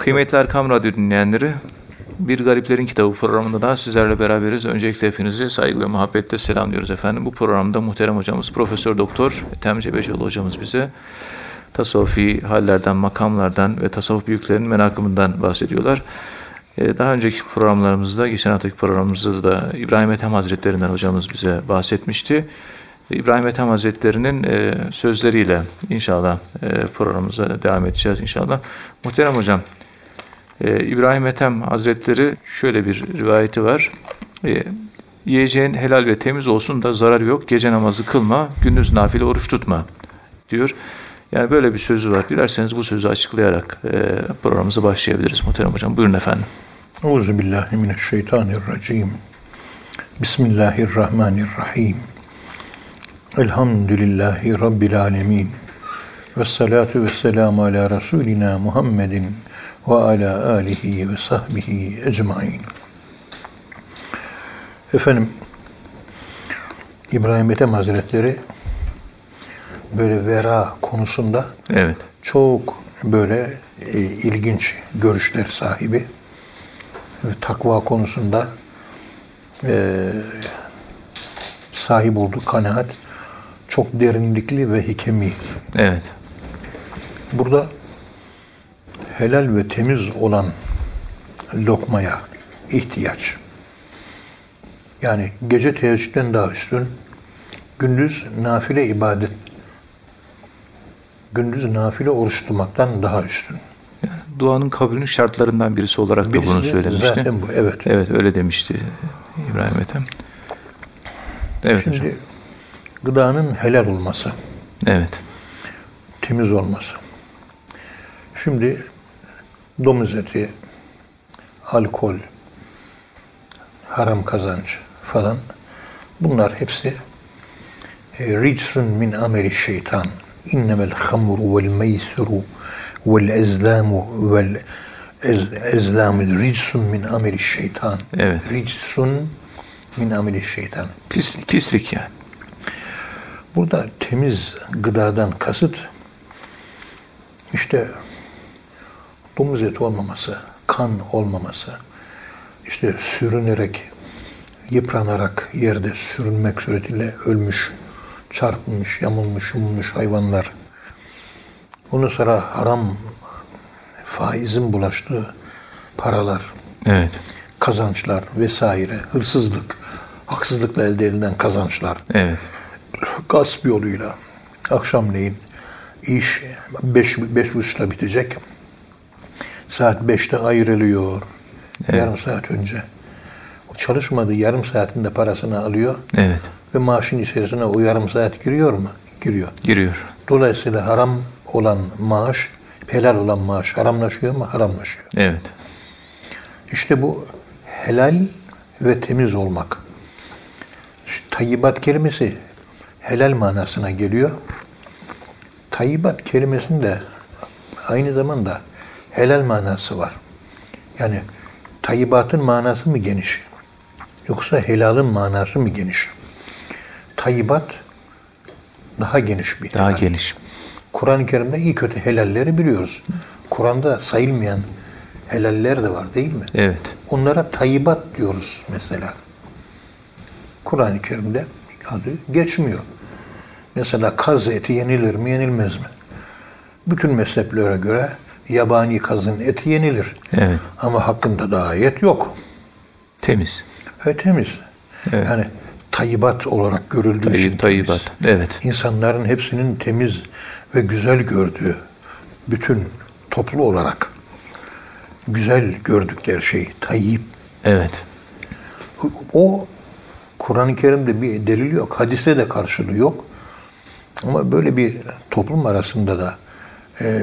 [0.00, 1.52] Kıymetli Erkam Radyo dinleyenleri,
[2.18, 4.66] Bir Gariplerin Kitabı programında daha sizlerle beraberiz.
[4.66, 7.24] Öncelikle hepinizi saygı ve muhabbetle selamlıyoruz efendim.
[7.24, 10.88] Bu programda muhterem hocamız Profesör Doktor Ethem Cebecioğlu hocamız bize
[11.72, 16.02] tasavvufi hallerden, makamlardan ve tasavvuf büyüklerinin menakımından bahsediyorlar.
[16.78, 22.46] Ee, Daha önceki programlarımızda, geçen haftaki programımızda da İbrahim Ethem Hazretlerinden hocamız bize bahsetmişti.
[23.10, 28.60] İbrahim Ethem Hazretleri'nin e, sözleriyle inşallah e, programımıza devam edeceğiz inşallah.
[29.04, 29.60] Muhterem hocam,
[30.60, 33.88] e, İbrahim Ethem Hazretleri şöyle bir rivayeti var.
[34.44, 34.64] E,
[35.26, 37.48] yiyeceğin helal ve temiz olsun da zararı yok.
[37.48, 39.84] Gece namazı kılma, gündüz nafile oruç tutma
[40.50, 40.74] diyor.
[41.32, 42.28] Yani böyle bir sözü var.
[42.28, 43.88] Dilerseniz bu sözü açıklayarak e,
[44.42, 45.96] programımıza başlayabiliriz muhterem hocam.
[45.96, 46.44] Buyurun efendim.
[47.04, 49.10] Euzu billahi mineşşeytanirracim.
[50.22, 51.96] Bismillahirrahmanirrahim.
[53.38, 55.50] Elhamdülillahi rabbil alamin.
[56.36, 59.26] Ve salatu ve selamu ala Resulina Muhammedin
[59.88, 62.60] ve ala alihi ve sahbihi ecmain.
[64.94, 65.28] Efendim,
[67.12, 68.36] İbrahim Ethem Hazretleri
[69.92, 71.96] böyle vera konusunda Evet.
[72.22, 73.58] çok böyle
[73.92, 76.06] e, ilginç görüşler sahibi
[77.24, 78.46] ve takva konusunda
[79.64, 80.06] e,
[81.72, 82.86] sahip olduğu kanaat
[83.68, 85.32] çok derinlikli ve hikemi.
[85.76, 86.02] Evet.
[87.32, 87.66] Burada
[89.20, 90.46] helal ve temiz olan
[91.54, 92.20] lokmaya
[92.70, 93.36] ihtiyaç.
[95.02, 96.88] Yani gece teheccüden daha üstün,
[97.78, 99.30] gündüz nafile ibadet,
[101.32, 103.56] gündüz nafile oruç tutmaktan daha üstün.
[104.06, 107.06] Yani duanın kabulünün şartlarından birisi olarak da Birisi bunu de söylemişti.
[107.06, 107.86] zaten bu, evet.
[107.86, 108.80] Evet öyle demişti
[109.52, 110.04] İbrahim Ethem.
[111.64, 112.12] Evet Şimdi hocam.
[113.02, 114.32] gıdanın helal olması,
[114.86, 115.20] Evet.
[116.20, 116.94] temiz olması.
[118.36, 118.84] Şimdi
[119.84, 120.48] domuz eti,
[121.66, 122.14] alkol,
[123.88, 125.36] haram kazanç falan
[126.20, 126.94] bunlar hepsi
[128.18, 130.06] e, ricsun min ameli şeytan.
[130.46, 132.44] İnnemel hamru vel meysuru
[133.06, 134.62] vel ezlamu vel
[135.22, 137.98] ez, ezlamu ricsun min ameli şeytan.
[138.16, 138.40] Evet.
[138.52, 139.30] Ricsun
[139.96, 140.86] min ameli şeytan.
[141.10, 142.08] Pislik, pislik yani.
[143.56, 145.76] Burada temiz gıdadan kasıt
[147.52, 147.88] işte
[149.40, 151.72] domuz eti olmaması, kan olmaması,
[152.66, 153.82] işte sürünerek,
[154.70, 157.72] yıpranarak yerde sürünmek suretiyle ölmüş,
[158.30, 160.52] çarpılmış, yamulmuş, yumulmuş hayvanlar.
[161.92, 162.96] Ondan sonra haram
[164.04, 165.34] faizin bulaştığı
[165.96, 166.42] paralar,
[166.86, 167.12] Evet.
[167.58, 169.78] kazançlar vesaire, hırsızlık,
[170.26, 172.38] haksızlıkla elde edilen kazançlar Evet.
[173.28, 174.14] gasp yoluyla
[174.70, 175.36] akşamleyin
[176.02, 176.42] iş
[176.82, 178.36] beş, beş buçukta bitecek.
[179.70, 181.22] Saat beşte ayrılıyor.
[181.92, 182.82] Yarım saat önce.
[183.70, 186.40] O çalışmadığı yarım saatinde parasını alıyor Evet.
[186.74, 188.88] ve maaşın içerisine o yarım saat giriyor mu?
[189.20, 189.48] Giriyor.
[189.62, 189.94] Giriyor.
[190.28, 191.22] Dolayısıyla haram
[191.52, 192.48] olan maaş,
[192.86, 194.46] helal olan maaş haramlaşıyor mu?
[194.50, 195.06] Haramlaşıyor.
[195.16, 195.42] Evet.
[196.72, 197.26] İşte bu
[197.64, 198.14] helal
[198.80, 199.78] ve temiz olmak.
[201.06, 202.38] Şu tayyibat kelimesi
[203.00, 204.30] helal manasına geliyor.
[205.70, 206.98] Tayyibat kelimesinde
[207.88, 208.60] aynı zamanda
[209.10, 210.12] helal manası var.
[210.98, 211.20] Yani
[211.82, 213.42] tayyibatın manası mı geniş?
[214.28, 216.08] Yoksa helalın manası mı geniş?
[217.16, 217.64] Tayyibat
[219.00, 219.98] daha geniş bir Daha helal.
[219.98, 220.34] geniş.
[220.92, 223.02] Kur'an-ı Kerim'de iyi kötü helalleri biliyoruz.
[223.50, 224.60] Kur'an'da sayılmayan
[225.28, 226.46] helaller de var değil mi?
[226.54, 226.80] Evet.
[227.08, 229.14] Onlara tayyibat diyoruz mesela.
[230.64, 231.44] Kur'an-ı Kerim'de
[231.88, 232.80] adı geçmiyor.
[233.74, 235.84] Mesela kaz eti yenilir mi yenilmez mi?
[236.86, 238.12] Bütün mezheplere göre
[238.52, 240.14] yabani kazın eti yenilir.
[240.38, 240.58] Evet.
[240.78, 242.34] Ama hakkında da ayet yok.
[243.22, 243.64] Temiz.
[244.06, 244.48] Ve temiz.
[245.12, 245.26] Evet.
[245.28, 245.44] Yani
[245.90, 248.12] tayyibat olarak görüldüğü için Tayyip, tayyibat.
[248.22, 248.36] temiz.
[248.40, 248.58] Evet.
[248.62, 250.22] İnsanların hepsinin temiz
[250.74, 251.76] ve güzel gördüğü
[252.48, 252.88] bütün
[253.30, 254.10] toplu olarak
[255.28, 257.22] güzel gördükleri şey tayyip.
[257.64, 258.04] Evet.
[259.32, 259.66] O
[260.38, 262.00] Kur'an-ı Kerim'de bir delil yok.
[262.00, 263.24] Hadiste de karşılığı yok.
[264.26, 264.96] Ama böyle bir
[265.30, 266.34] toplum arasında da
[267.00, 267.22] e,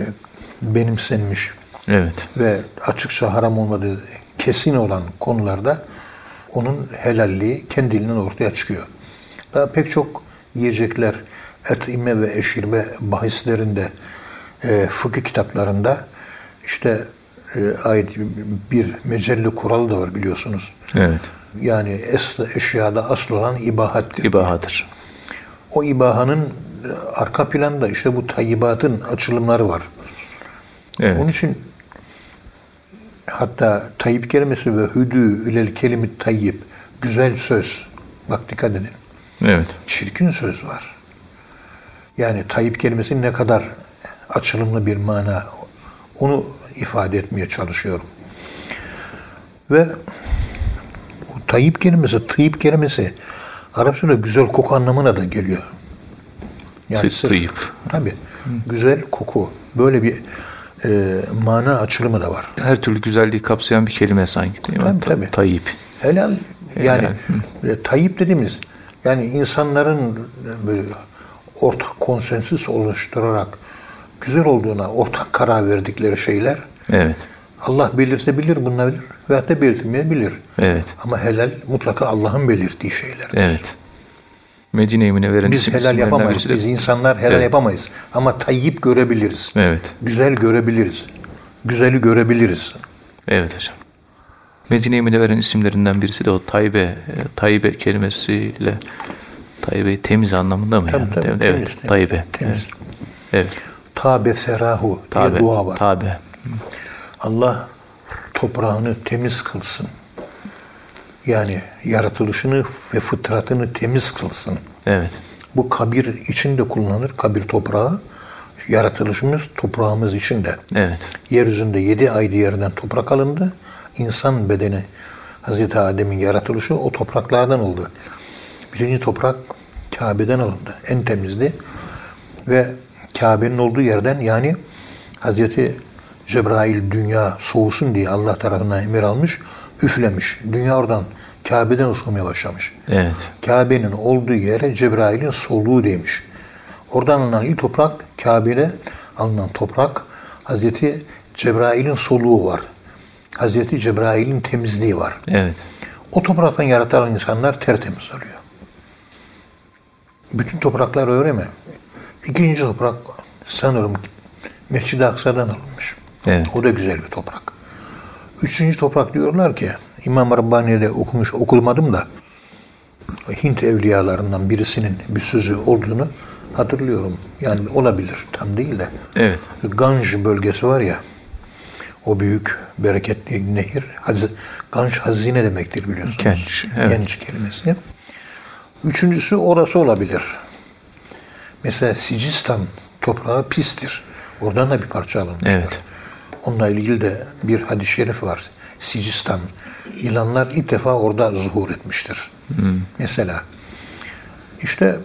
[0.62, 1.52] benimsenmiş
[1.88, 2.28] Evet.
[2.38, 4.02] ve açıkça haram olmadığı
[4.38, 5.86] kesin olan konularda
[6.54, 8.88] onun helalliği kendiliğinden ortaya çıkıyor.
[9.54, 10.24] Daha pek çok
[10.56, 11.16] yiyecekler,
[11.70, 13.90] etime ve eşirme bahislerinde,
[14.64, 16.06] e, fıkıh kitaplarında
[16.66, 17.04] işte
[17.56, 18.18] e, ait
[18.72, 20.74] bir mecelli kuralı da var biliyorsunuz.
[20.96, 21.22] Evet.
[21.62, 24.24] Yani es, eşyada asıl olan ibahattir.
[24.24, 24.90] İbahadır.
[25.72, 26.50] O ibahanın
[27.14, 29.82] arka planda işte bu tayyibatın açılımları var.
[31.00, 31.18] Evet.
[31.20, 31.58] Onun için
[33.28, 36.62] hatta tayyip kelimesi ve hüdü ilel kelimi tayyip
[37.02, 37.88] güzel söz.
[38.30, 38.88] Bak dikkat edin.
[39.46, 39.68] Evet.
[39.88, 40.96] Çirkin söz var.
[42.18, 43.64] Yani tayyip kelimesinin ne kadar
[44.30, 45.44] açılımlı bir mana
[46.20, 46.46] onu
[46.76, 48.06] ifade etmeye çalışıyorum.
[49.72, 49.88] Ve
[51.36, 53.14] bu tayyip kelimesi, tayyip kelimesi
[53.74, 55.64] Arapçada güzel koku anlamına da geliyor.
[56.92, 57.54] Tı- sırf- tayyip.
[57.90, 58.14] Tabii.
[58.68, 59.52] Güzel koku.
[59.76, 60.22] Böyle bir
[60.86, 62.46] e, mana açılımı da var.
[62.56, 64.84] Her türlü güzelliği kapsayan bir kelime sanki değil mi?
[64.86, 65.32] Tabii, Ta- tabii.
[65.32, 65.64] Tayyip.
[66.00, 66.32] Helal
[66.84, 67.02] yani
[67.64, 68.60] Helal, e, tayyip dediğimiz
[69.06, 70.28] yani insanların
[70.68, 70.82] böyle
[71.62, 73.48] ortak konsensüs oluşturarak
[74.22, 76.58] güzel olduğuna ortak karar verdikleri şeyler
[76.92, 77.16] Evet.
[77.62, 80.34] Allah belirtebilir bunlar bilir veyahut da belirtmeyebilir.
[80.60, 80.86] Evet.
[81.04, 83.28] Ama helal mutlaka Allah'ın belirttiği şeyler.
[83.34, 83.76] Evet.
[84.74, 86.32] Medine-i Münevvere'nin Biz helal yapamayız.
[86.34, 87.44] birisi de- Biz insanlar helal Evet.
[87.44, 87.90] yapamayız.
[88.14, 89.50] Ama tayyip görebiliriz.
[89.56, 89.82] Evet.
[90.02, 91.06] Güzel görebiliriz.
[91.66, 92.74] Güzeli görebiliriz.
[93.28, 93.76] Evet hocam.
[94.70, 96.96] Medine-i Münevvere'nin isimlerinden birisi de o Taybe, e,
[97.36, 98.74] Taybe kelimesiyle
[99.62, 100.88] Taybe temiz anlamında mı?
[100.92, 101.14] Tabii, yani?
[101.14, 102.26] tabii, evet, temiz, evet, temiz, Taybe.
[102.32, 102.68] temiz.
[103.34, 103.48] Evet.
[103.96, 105.40] Tabe serahu diye Tabe.
[105.40, 105.78] dua var.
[105.78, 106.18] Tabe.
[107.20, 107.68] Allah
[108.34, 109.88] toprağını temiz kılsın.
[111.28, 112.64] Yani yaratılışını
[112.94, 114.60] ve fıtratını temiz kılsın.
[114.86, 115.10] Evet.
[115.56, 117.14] Bu kabir için de kullanılır.
[117.18, 118.02] Kabir toprağı.
[118.68, 120.56] Yaratılışımız toprağımız için de.
[120.76, 120.98] Evet.
[121.30, 123.54] Yeryüzünde yedi aydı yerden toprak alındı.
[123.98, 124.84] İnsan bedeni
[125.42, 127.92] Hazreti Adem'in yaratılışı o topraklardan oldu.
[128.74, 129.36] Birinci toprak
[130.00, 130.76] Kabe'den alındı.
[130.88, 131.54] En temizdi.
[132.48, 132.68] Ve
[133.20, 134.56] Kabe'nin olduğu yerden yani
[135.20, 135.76] Hazreti
[136.28, 139.40] Cebrail dünya soğusun diye Allah tarafından emir almış,
[139.82, 140.40] üflemiş.
[140.52, 141.04] Dünya oradan
[141.50, 142.74] Kabe'den ısınmaya başlamış.
[142.88, 143.14] Evet.
[143.46, 146.24] Kabe'nin olduğu yere Cebrail'in soluğu demiş.
[146.92, 147.92] Oradan alınan ilk toprak
[148.24, 148.72] Kabe'de
[149.18, 150.04] alınan toprak
[150.44, 152.62] Hazreti Cebrail'in soluğu var.
[153.38, 155.14] Hazreti Cebrail'in temizliği var.
[155.28, 155.56] Evet.
[156.12, 158.38] O topraktan yaratılan insanlar tertemiz oluyor.
[160.34, 161.46] Bütün topraklar öyle mi?
[162.26, 162.96] İkinci toprak
[163.46, 163.94] sanırım
[164.70, 165.96] Mescid-i Aksa'dan alınmış.
[166.28, 166.48] Evet.
[166.54, 167.57] O da güzel bir toprak.
[168.42, 169.72] Üçüncü toprak diyorlar ki
[170.06, 172.08] İmam Rabbani'de okumuş okumadım da
[173.44, 176.08] Hint evliyalarından birisinin bir sözü olduğunu
[176.54, 177.18] hatırlıyorum.
[177.42, 178.88] Yani olabilir tam değil de.
[179.16, 179.40] Evet.
[179.64, 181.00] Ganj bölgesi var ya
[182.06, 183.84] o büyük bereketli nehir.
[184.02, 184.30] Haz-
[184.72, 186.24] Ganj hazine demektir biliyorsunuz.
[186.24, 186.90] Genç, evet.
[186.90, 187.76] Genç kelimesi.
[188.84, 190.22] Üçüncüsü orası olabilir.
[191.64, 192.62] Mesela Sicistan
[193.02, 194.04] toprağı pistir.
[194.42, 195.50] Oradan da bir parça alınmıştır.
[195.50, 195.80] Evet.
[196.48, 198.50] Onunla ilgili de bir hadis-i şerif var.
[198.80, 199.40] Sicistan.
[200.02, 202.32] Yılanlar ilk defa orada zuhur etmiştir.
[203.00, 203.42] Mesela.
[204.62, 205.00] işte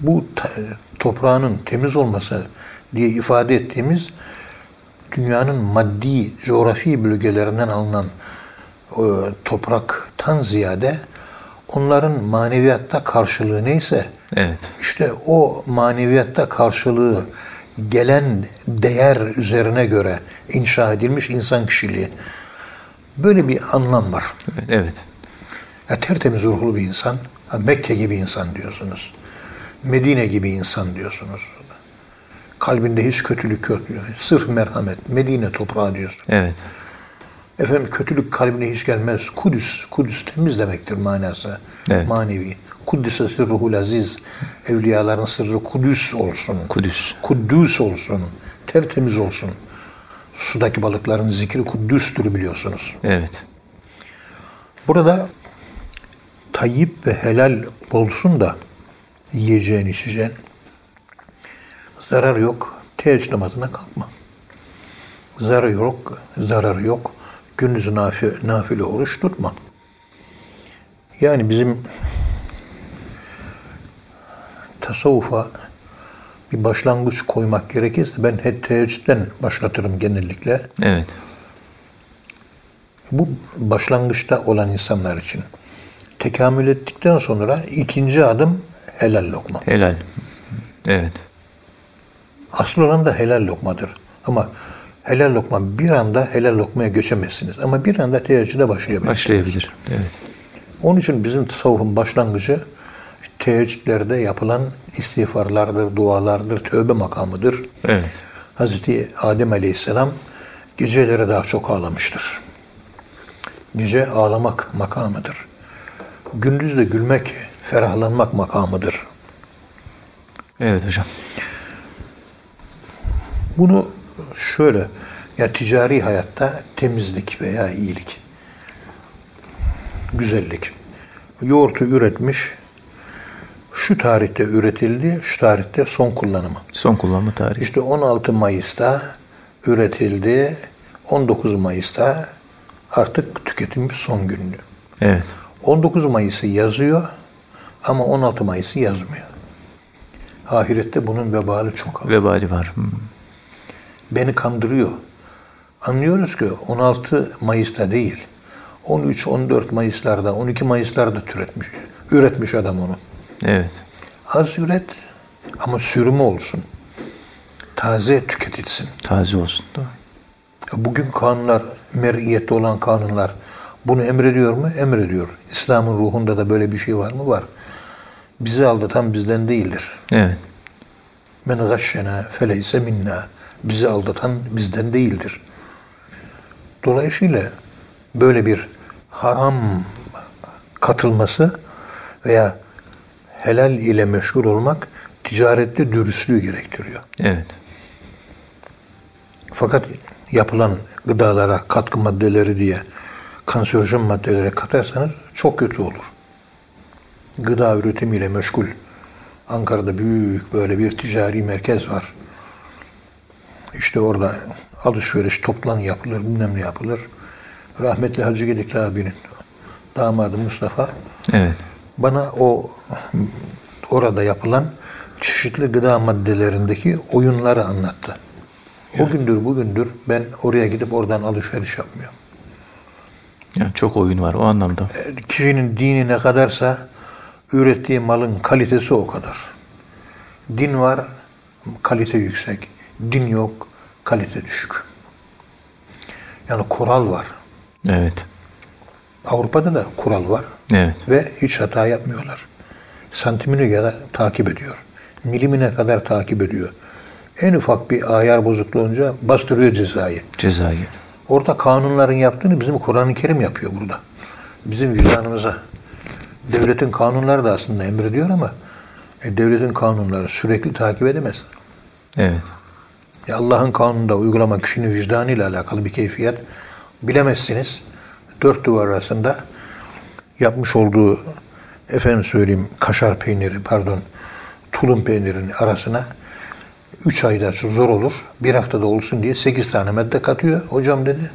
[0.00, 0.24] bu
[0.98, 2.42] toprağının temiz olması
[2.94, 4.08] diye ifade ettiğimiz
[5.12, 8.06] dünyanın maddi coğrafi bölgelerinden alınan
[8.92, 9.02] e,
[9.44, 11.00] topraktan ziyade
[11.68, 14.06] onların maneviyatta karşılığı neyse
[14.36, 14.58] Evet.
[14.80, 17.24] işte o maneviyatta karşılığı
[17.88, 20.18] gelen değer üzerine göre
[20.48, 22.08] inşa edilmiş insan kişiliği.
[23.16, 24.24] Böyle bir anlam var.
[24.68, 24.94] Evet.
[25.90, 27.16] Ya tertemiz ruhlu bir insan,
[27.48, 29.12] ha Mekke gibi insan diyorsunuz.
[29.82, 31.42] Medine gibi insan diyorsunuz.
[32.58, 33.80] Kalbinde hiç kötülük yok.
[34.18, 35.08] Sırf merhamet.
[35.08, 36.22] Medine toprağı diyorsun.
[36.28, 36.54] Evet.
[37.58, 39.30] Efendim kötülük kalbine hiç gelmez.
[39.30, 39.84] Kudüs.
[39.90, 41.60] Kudüs temiz demektir manası.
[41.90, 42.08] Evet.
[42.08, 42.56] Manevi.
[42.86, 44.16] Kuddise sırruhul aziz.
[44.68, 46.58] Evliyaların sırrı Kudüs olsun.
[46.68, 47.14] Kudüs.
[47.22, 48.22] Kuddüs olsun.
[48.66, 49.50] Tertemiz olsun.
[50.34, 52.96] Sudaki balıkların zikri Kuddüs'tür biliyorsunuz.
[53.04, 53.44] Evet.
[54.88, 55.28] Burada
[56.52, 58.56] tayyip ve helal olsun da
[59.32, 60.32] yiyeceğin içeceğin
[62.00, 62.82] zarar yok.
[62.96, 64.08] Teheccüd namazına kalkma.
[65.38, 67.12] Zararı yok, zararı yok.
[67.58, 69.54] Gündüzü nafile, nafile oruç tutma.
[71.20, 71.82] Yani bizim
[74.80, 75.46] tasavvufa
[76.52, 80.62] bir başlangıç koymak gerekirse ben hep teheccüden başlatırım genellikle.
[80.82, 81.06] Evet.
[83.12, 85.42] Bu başlangıçta olan insanlar için.
[86.18, 88.62] Tekamül ettikten sonra ikinci adım
[88.98, 89.66] helal lokma.
[89.66, 89.96] Helal.
[90.86, 91.12] Evet.
[92.52, 93.90] Asıl olan da helal lokmadır.
[94.26, 94.48] Ama
[95.06, 97.58] helal lokma bir anda helal lokmaya geçemezsiniz.
[97.58, 99.18] Ama bir anda teheccüde başlayabilirsiniz.
[99.18, 99.72] Başlayabilir.
[99.88, 100.10] Evet.
[100.82, 102.60] Onun için bizim tasavvufun başlangıcı
[103.38, 104.62] teheccüdlerde yapılan
[104.96, 107.62] istiğfarlardır, dualardır, tövbe makamıdır.
[107.88, 108.04] Evet.
[108.54, 110.10] Hazreti Adem Aleyhisselam
[110.76, 112.40] geceleri daha çok ağlamıştır.
[113.76, 115.36] Gece ağlamak makamıdır.
[116.34, 119.06] Gündüz de gülmek, ferahlanmak makamıdır.
[120.60, 121.06] Evet hocam.
[123.58, 123.88] Bunu
[124.34, 124.86] şöyle
[125.38, 128.20] Ya ticari hayatta temizlik veya iyilik,
[130.14, 130.70] güzellik.
[131.42, 132.54] Yoğurtu üretmiş,
[133.72, 136.58] şu tarihte üretildi, şu tarihte son kullanımı.
[136.72, 137.62] Son kullanma tarihi.
[137.62, 139.02] İşte 16 Mayıs'ta
[139.66, 140.56] üretildi,
[141.10, 142.28] 19 Mayıs'ta
[142.90, 144.40] artık tüketim son günü.
[145.00, 145.22] Evet.
[145.62, 147.08] 19 Mayıs'ı yazıyor
[147.84, 149.26] ama 16 Mayıs'ı yazmıyor.
[150.48, 152.10] Ahirette bunun vebali çok ağır.
[152.10, 152.72] Vebali var.
[152.74, 152.84] Hmm.
[154.10, 154.90] Beni kandırıyor.
[155.82, 158.16] Anlıyoruz ki 16 Mayıs'ta değil,
[158.86, 161.66] 13-14 Mayıs'larda, 12 Mayıs'larda türetmiş,
[162.10, 162.96] üretmiş adam onu.
[163.44, 163.70] Evet.
[164.34, 164.90] Az üret
[165.60, 166.62] ama sürümü olsun.
[167.76, 168.88] Taze tüketilsin.
[169.02, 169.66] Taze olsun.
[169.76, 169.84] Doğru.
[170.72, 171.62] Bugün kanunlar,
[171.94, 173.34] mer'iyette olan kanunlar
[173.86, 174.68] bunu emrediyor mu?
[174.78, 175.28] Emrediyor.
[175.50, 177.26] İslam'ın ruhunda da böyle bir şey var mı?
[177.26, 177.44] Var.
[178.40, 179.88] Bizi aldatan bizden değildir.
[180.12, 180.36] Evet.
[181.44, 183.26] Men gashşena feleyse minna.
[183.64, 185.40] Bizi aldatan bizden değildir.
[186.84, 187.42] Dolayısıyla
[188.14, 188.68] böyle bir
[189.10, 189.54] haram
[190.80, 191.60] katılması
[192.26, 192.58] veya
[193.30, 194.88] helal ile meşgul olmak
[195.24, 197.02] ticarette dürüstlüğü gerektiriyor.
[197.18, 197.46] Evet.
[199.54, 199.84] Fakat
[200.32, 202.78] yapılan gıdalara katkı maddeleri diye
[203.46, 206.12] kanserojen maddelere katarsanız çok kötü olur.
[207.38, 208.66] Gıda üretimiyle meşgul.
[209.48, 212.12] Ankara'da büyük böyle bir ticari merkez var.
[213.78, 214.34] İşte orada
[214.84, 217.00] alışveriş, toplan yapılır, bilmem ne yapılır.
[217.80, 219.12] Rahmetli Hacı Gedikli abinin
[219.96, 220.88] damadı Mustafa
[221.32, 221.56] Evet.
[221.98, 222.70] bana o
[223.90, 224.64] orada yapılan
[225.20, 228.16] çeşitli gıda maddelerindeki oyunları anlattı.
[229.00, 232.14] O gündür bugündür ben oraya gidip oradan alışveriş yapmıyorum.
[233.56, 234.82] Yani çok oyun var o anlamda.
[234.82, 236.88] E, Kişinin dini ne kadarsa
[237.52, 239.36] ürettiği malın kalitesi o kadar.
[240.58, 241.00] Din var,
[241.82, 242.68] kalite yüksek.
[243.12, 243.68] Din yok,
[244.04, 244.84] kalite düşük.
[246.48, 247.26] Yani kural var.
[247.88, 248.12] Evet.
[249.24, 250.44] Avrupa'da da kural var.
[250.74, 250.96] Evet.
[251.08, 252.46] Ve hiç hata yapmıyorlar.
[253.12, 254.76] Santimine kadar takip ediyor.
[255.24, 256.68] Milimine kadar takip ediyor.
[257.40, 260.22] En ufak bir ayar bozukluğu olunca bastırıyor cezayı.
[260.38, 260.88] Cezayir.
[261.28, 264.00] Orada kanunların yaptığını bizim Kur'an-ı Kerim yapıyor burada.
[264.66, 265.56] Bizim vicdanımıza.
[266.52, 268.54] Devletin kanunları da aslında emrediyor ama
[269.24, 271.42] e, devletin kanunları sürekli takip edemez.
[272.16, 272.40] Evet.
[273.28, 276.38] E, Allah'ın kanununda uygulama kişinin vicdanıyla alakalı bir keyfiyet
[277.02, 277.80] bilemezsiniz.
[278.42, 279.36] Dört duvar arasında
[280.40, 281.20] yapmış olduğu
[281.90, 283.98] efendim söyleyeyim kaşar peyniri pardon
[284.72, 286.04] tulum peynirinin arasına
[287.06, 288.24] üç ayda zor olur.
[288.40, 290.62] Bir haftada olsun diye sekiz tane madde katıyor.
[290.66, 291.30] Hocam dedi.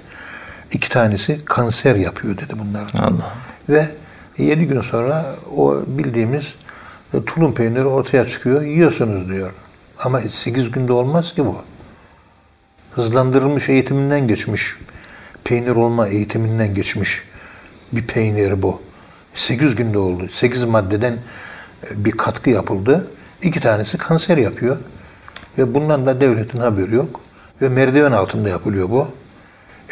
[0.72, 2.92] iki tanesi kanser yapıyor dedi bunlar.
[2.98, 3.32] Allah.
[3.70, 3.88] Ve
[4.38, 5.26] yedi gün sonra
[5.58, 6.54] o bildiğimiz
[7.26, 8.62] tulum peyniri ortaya çıkıyor.
[8.62, 9.52] Yiyorsunuz diyor.
[10.00, 11.58] Ama sekiz günde olmaz ki bu.
[12.96, 14.78] Hızlandırılmış eğitiminden geçmiş.
[15.44, 17.24] Peynir olma eğitiminden geçmiş
[17.92, 18.82] bir peynir bu.
[19.36, 20.28] 8 günde oldu.
[20.32, 23.08] 8 maddeden e, bir katkı yapıldı.
[23.44, 24.78] İki tanesi kanser yapıyor.
[25.58, 27.22] Ve bundan da devletin haberi yok.
[27.62, 29.08] Ve merdiven altında yapılıyor bu.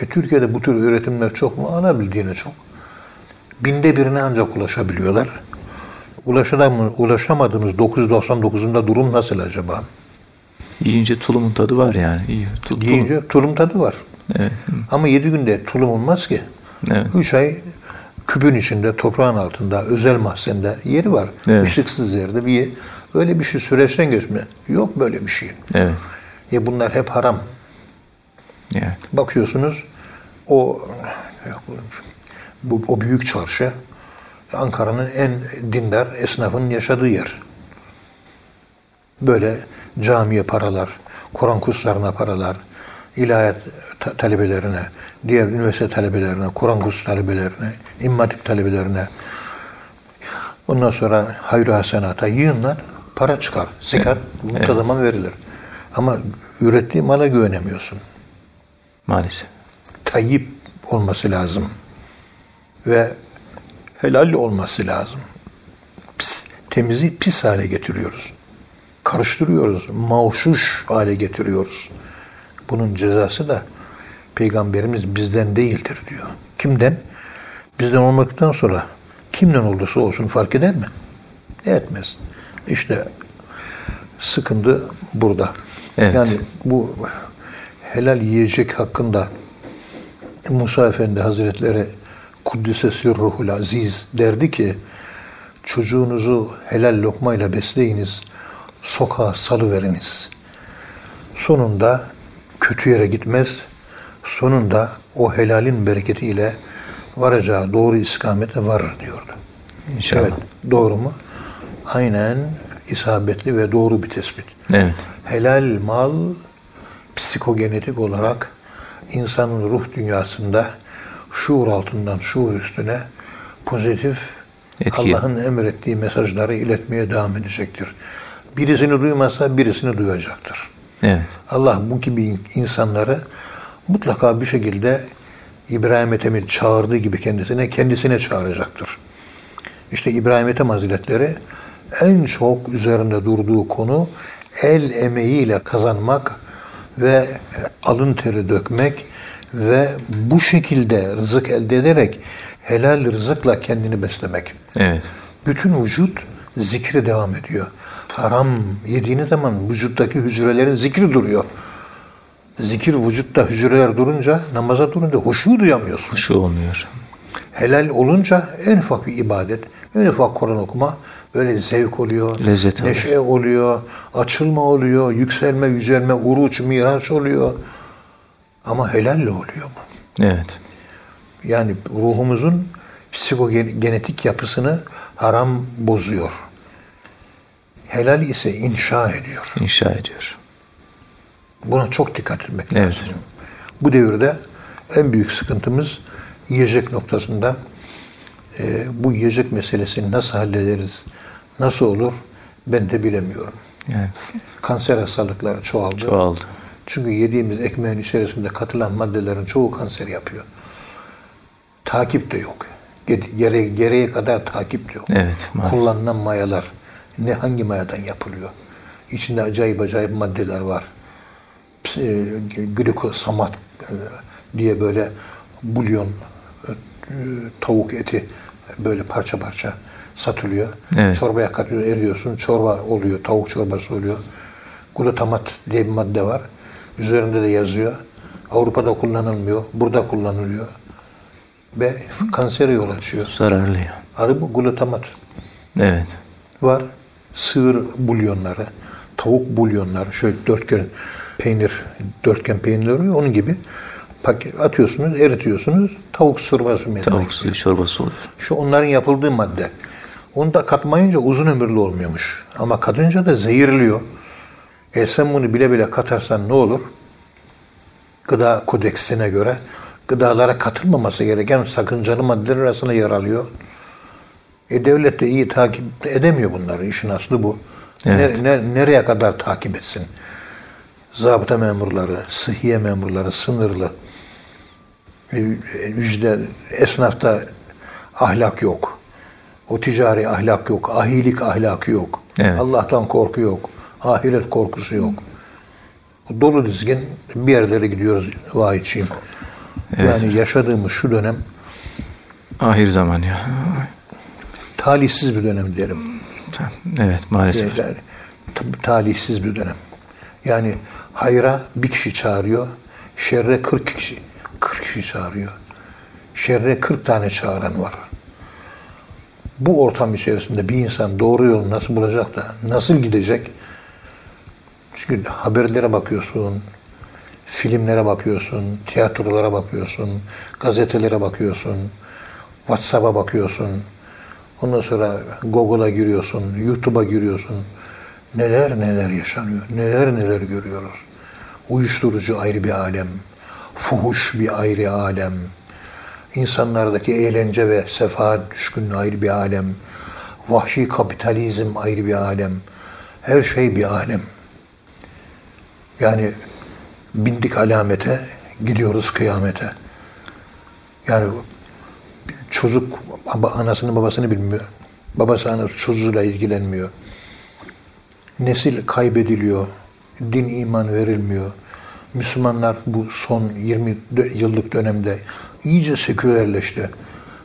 [0.02, 1.68] E, Türkiye'de bu tür üretimler çok mu?
[1.68, 2.54] Alabildiğine çok.
[3.60, 5.30] Binde birine ancak ulaşabiliyorlar.
[6.98, 9.84] Ulaşamadığımız 999'unda durum nasıl acaba?
[10.84, 12.22] Yiyince tulumun tadı var yani.
[12.28, 12.48] İyi.
[12.62, 12.82] Tu- tulum.
[12.82, 13.96] Yiyince tulum tadı var.
[14.40, 14.52] Evet.
[14.92, 16.42] Ama 7 günde tulum olmaz ki.
[16.92, 17.08] Evet.
[17.16, 17.58] 3 ay
[18.28, 21.30] küpün içinde, toprağın altında, özel mahzende yeri var.
[21.48, 21.68] Evet.
[21.68, 22.70] Işıksız yerde bir
[23.14, 24.46] öyle bir şey süreçten geçme.
[24.68, 25.52] Yok böyle bir şey.
[25.74, 25.96] Evet.
[26.52, 27.40] Ya bunlar hep haram.
[28.76, 28.98] Evet.
[29.14, 29.84] Bakıyorsunuz
[30.48, 30.82] o
[32.64, 33.72] bu, o büyük çarşı
[34.54, 35.32] Ankara'nın en
[35.74, 37.36] dindar esnafının yaşadığı yer.
[39.22, 39.58] Böyle
[40.00, 40.90] camiye paralar,
[41.34, 42.58] Kur'an kurslarına paralar,
[43.16, 43.56] ilahiyat
[44.00, 44.82] ta- talebelerine,
[45.28, 49.08] diğer üniversite talebelerine, Kur'an kursu talebelerine, İmam Hatip talebelerine,
[50.68, 52.78] ondan sonra hayır hasenata yığınlar,
[53.16, 53.68] para çıkar.
[53.82, 55.32] Zekat muntazaman verilir.
[55.96, 56.18] Ama
[56.62, 58.00] ürettiği mala güvenemiyorsun
[59.08, 59.48] Maalesef.
[60.06, 60.48] tayyip
[60.92, 61.70] olması lazım.
[62.88, 63.12] Ve
[63.98, 65.20] helal olması lazım.
[66.18, 68.34] Pis, temizi pis hale getiriyoruz.
[69.10, 69.88] Karıştırıyoruz.
[69.90, 71.90] Mavşuş hale getiriyoruz.
[72.70, 73.64] Bunun cezası da
[74.36, 76.28] Peygamberimiz bizden değildir diyor.
[76.58, 76.98] Kimden?
[77.80, 78.86] Bizden olmaktan sonra
[79.32, 80.86] kimden olursa olsun fark eder mi?
[81.66, 82.18] Etmez.
[82.68, 83.08] İşte
[84.20, 85.54] sıkıntı burada.
[85.98, 86.16] Evet.
[86.16, 86.96] Yani bu
[87.82, 89.28] helal yiyecek hakkında
[90.50, 91.86] Musa Efendi Hazretleri
[92.46, 94.76] Kuddise Sirruhul Aziz derdi ki
[95.64, 98.22] çocuğunuzu helal lokmayla besleyiniz,
[98.90, 100.30] sokağa salıveriniz.
[101.36, 102.02] Sonunda
[102.60, 103.58] kötü yere gitmez,
[104.24, 106.54] sonunda o helalin bereketiyle
[107.18, 109.32] varacağı doğru istikamete varır diyordu.
[109.96, 110.22] İnşallah.
[110.22, 110.34] Evet,
[110.72, 111.14] doğru mu?
[111.86, 112.38] Aynen
[112.90, 114.46] isabetli ve doğru bir tespit.
[114.74, 114.96] Evet.
[115.26, 116.14] Helal mal
[117.16, 118.52] psikogenetik olarak
[119.12, 120.70] insanın ruh dünyasında
[121.32, 123.00] şuur altından şuur üstüne
[123.66, 124.30] pozitif.
[124.98, 127.96] Allah'ın emrettiği mesajları iletmeye devam edecektir.
[128.58, 130.70] Birisini duymazsa birisini duyacaktır.
[131.04, 131.22] Evet.
[131.50, 133.20] Allah bu gibi insanları
[133.88, 135.02] mutlaka bir şekilde
[135.70, 138.98] İbrahim Ethem'i çağırdığı gibi kendisine, kendisine çağıracaktır.
[139.92, 141.36] İşte İbrahim Ethem Hazretleri
[142.02, 144.10] en çok üzerinde durduğu konu
[144.64, 146.36] el emeğiyle kazanmak
[146.98, 147.28] ve
[147.84, 149.06] alın teri dökmek
[149.54, 152.20] ve bu şekilde rızık elde ederek
[152.62, 154.54] helal rızıkla kendini beslemek.
[154.78, 155.04] Evet.
[155.46, 156.24] Bütün vücut
[156.58, 157.68] zikri devam ediyor.
[158.12, 158.48] Haram
[158.88, 161.46] yediğiniz zaman vücuttaki hücrelerin zikri duruyor.
[162.60, 166.16] Zikir vücutta hücreler durunca, namaza durunca huşu duyamıyorsun.
[166.16, 166.88] Şu olmuyor.
[167.52, 169.64] Helal olunca en ufak bir ibadet,
[169.96, 170.98] en ufak Kur'an okuma
[171.36, 173.82] böyle zevk oluyor, Lezzet neşe oluyor,
[174.14, 177.54] açılma oluyor, yükselme, yücelme, uruç, miraç oluyor.
[178.66, 180.24] Ama helalle oluyor bu.
[180.24, 180.60] Evet.
[181.44, 182.68] Yani ruhumuzun
[183.12, 184.80] psikogenetik yapısını
[185.16, 186.49] haram bozuyor.
[187.90, 189.54] Helal ise inşa ediyor.
[189.60, 190.38] İnşa ediyor.
[191.66, 193.02] Buna çok dikkat etmek Evet.
[193.04, 193.22] lazım.
[193.82, 194.38] Bu devirde
[194.96, 196.00] en büyük sıkıntımız
[196.50, 197.56] yiyecek noktasında
[198.60, 201.04] e, bu yiyecek meselesini nasıl hallederiz,
[201.60, 202.14] nasıl olur
[202.68, 203.54] ben de bilemiyorum.
[203.88, 204.10] Yani
[204.62, 205.98] Kanser hastalıkları çoğaldı.
[205.98, 206.40] çoğaldı.
[206.86, 210.44] Çünkü yediğimiz ekmeğin içerisinde katılan maddelerin çoğu kanser yapıyor.
[211.86, 212.66] Takip de yok.
[213.38, 215.06] Gere, gereği kadar takip de yok.
[215.10, 215.80] Evet, maalesef.
[215.80, 216.66] Kullanılan mayalar
[217.24, 218.50] ne hangi mayadan yapılıyor?
[219.12, 220.84] İçinde acayip acayip maddeler var.
[221.98, 222.26] E,
[222.76, 223.94] glikosamat e,
[224.58, 225.12] diye böyle
[225.64, 226.08] bulyon
[226.68, 226.72] e,
[227.62, 228.26] tavuk eti
[228.80, 229.74] böyle parça parça
[230.16, 230.68] satılıyor.
[230.98, 231.16] Evet.
[231.20, 232.36] Çorbaya katıyor, eriyorsun.
[232.36, 234.18] Çorba oluyor, tavuk çorbası oluyor.
[234.96, 236.42] Glutamat diye bir madde var.
[237.00, 237.96] Üzerinde de yazıyor.
[238.52, 240.68] Avrupa'da kullanılmıyor, burada kullanılıyor.
[241.78, 243.28] Ve kansere yol açıyor.
[243.38, 243.78] Zararlı
[244.42, 245.04] bu glutamat
[245.80, 246.08] Evet.
[246.62, 246.84] var.
[247.40, 248.68] Sığır bulyonları,
[249.18, 250.86] tavuk bulyonları, şöyle dörtgen
[251.38, 251.72] peynir,
[252.26, 253.16] dörtgen peynir oluyor.
[253.16, 253.56] Onun gibi
[254.24, 255.92] paket atıyorsunuz, eritiyorsunuz.
[256.14, 258.18] Tavuk çorbası meydana Tavuk suyu çorbası oluyor.
[258.38, 259.70] Şu onların yapıldığı madde.
[260.36, 262.46] Onu da katmayınca uzun ömürlü olmuyormuş.
[262.58, 264.02] Ama katınca da zehirliyor.
[264.94, 266.82] E sen bunu bile bile katarsan ne olur?
[268.24, 269.58] Gıda kodeksine göre
[270.08, 273.46] gıdalara katılmaması gereken sakıncalı maddeler arasında yer alıyor.
[274.72, 276.86] E devlet de iyi takip edemiyor bunları.
[276.86, 277.58] İşin aslı bu.
[278.06, 278.40] Evet.
[278.42, 280.04] Nere- ne- nereye kadar takip etsin?
[281.14, 283.92] Zabıta memurları, sıhhiye memurları sınırlı.
[285.34, 285.40] E,
[285.98, 286.40] Yüzde
[286.72, 287.42] esnafta
[288.16, 289.00] ahlak yok.
[289.70, 290.92] O ticari ahlak yok.
[290.96, 292.22] Ahilik ahlakı yok.
[292.40, 292.60] Evet.
[292.60, 293.70] Allah'tan korku yok.
[294.02, 295.14] Ahiret korkusu yok.
[296.42, 297.00] Dolu dizgin
[297.36, 299.08] bir yerlere gidiyoruz vahiyçiyim.
[299.98, 300.22] Evet.
[300.22, 301.36] Yani yaşadığımız şu dönem
[302.60, 303.38] Ahir zaman ya.
[304.84, 305.98] Talihsiz bir dönem diyelim.
[307.00, 307.78] Evet maalesef.
[307.78, 307.96] Yani,
[308.56, 309.76] t- talihsiz bir dönem.
[310.46, 310.76] Yani
[311.14, 312.68] hayra bir kişi çağırıyor,
[313.18, 314.20] şerre 40 kişi
[314.60, 315.54] 40 kişi çağırıyor.
[316.36, 317.94] Şerre 40 tane çağıran var.
[319.60, 323.52] Bu ortam içerisinde bir insan doğru yolu nasıl bulacak da nasıl gidecek?
[324.96, 326.64] Çünkü haberlere bakıyorsun,
[327.46, 330.10] filmlere bakıyorsun, tiyatrolara bakıyorsun,
[330.60, 331.78] gazetelere bakıyorsun,
[332.68, 333.70] WhatsApp'a bakıyorsun.
[334.62, 337.56] Ondan sonra Google'a giriyorsun, YouTube'a giriyorsun.
[338.36, 341.00] Neler neler yaşanıyor, neler neler görüyoruz.
[341.70, 343.08] Uyuşturucu ayrı bir alem,
[343.76, 345.34] fuhuş bir ayrı alem,
[346.36, 349.66] insanlardaki eğlence ve sefahat düşkünlüğü ayrı bir alem,
[350.50, 352.52] vahşi kapitalizm ayrı bir alem,
[353.22, 354.22] her şey bir alem.
[356.00, 356.32] Yani
[357.16, 358.20] bindik alamete,
[358.66, 359.72] gidiyoruz kıyamete.
[361.08, 361.28] Yani
[362.50, 363.00] çocuk
[363.56, 364.62] anasını babasını bilmiyor.
[365.16, 366.90] Babası anası çocuğuyla ilgilenmiyor.
[368.40, 369.68] Nesil kaybediliyor.
[370.22, 371.52] Din iman verilmiyor.
[372.14, 375.20] Müslümanlar bu son 20 dö- yıllık dönemde
[375.64, 376.90] iyice sekülerleşti.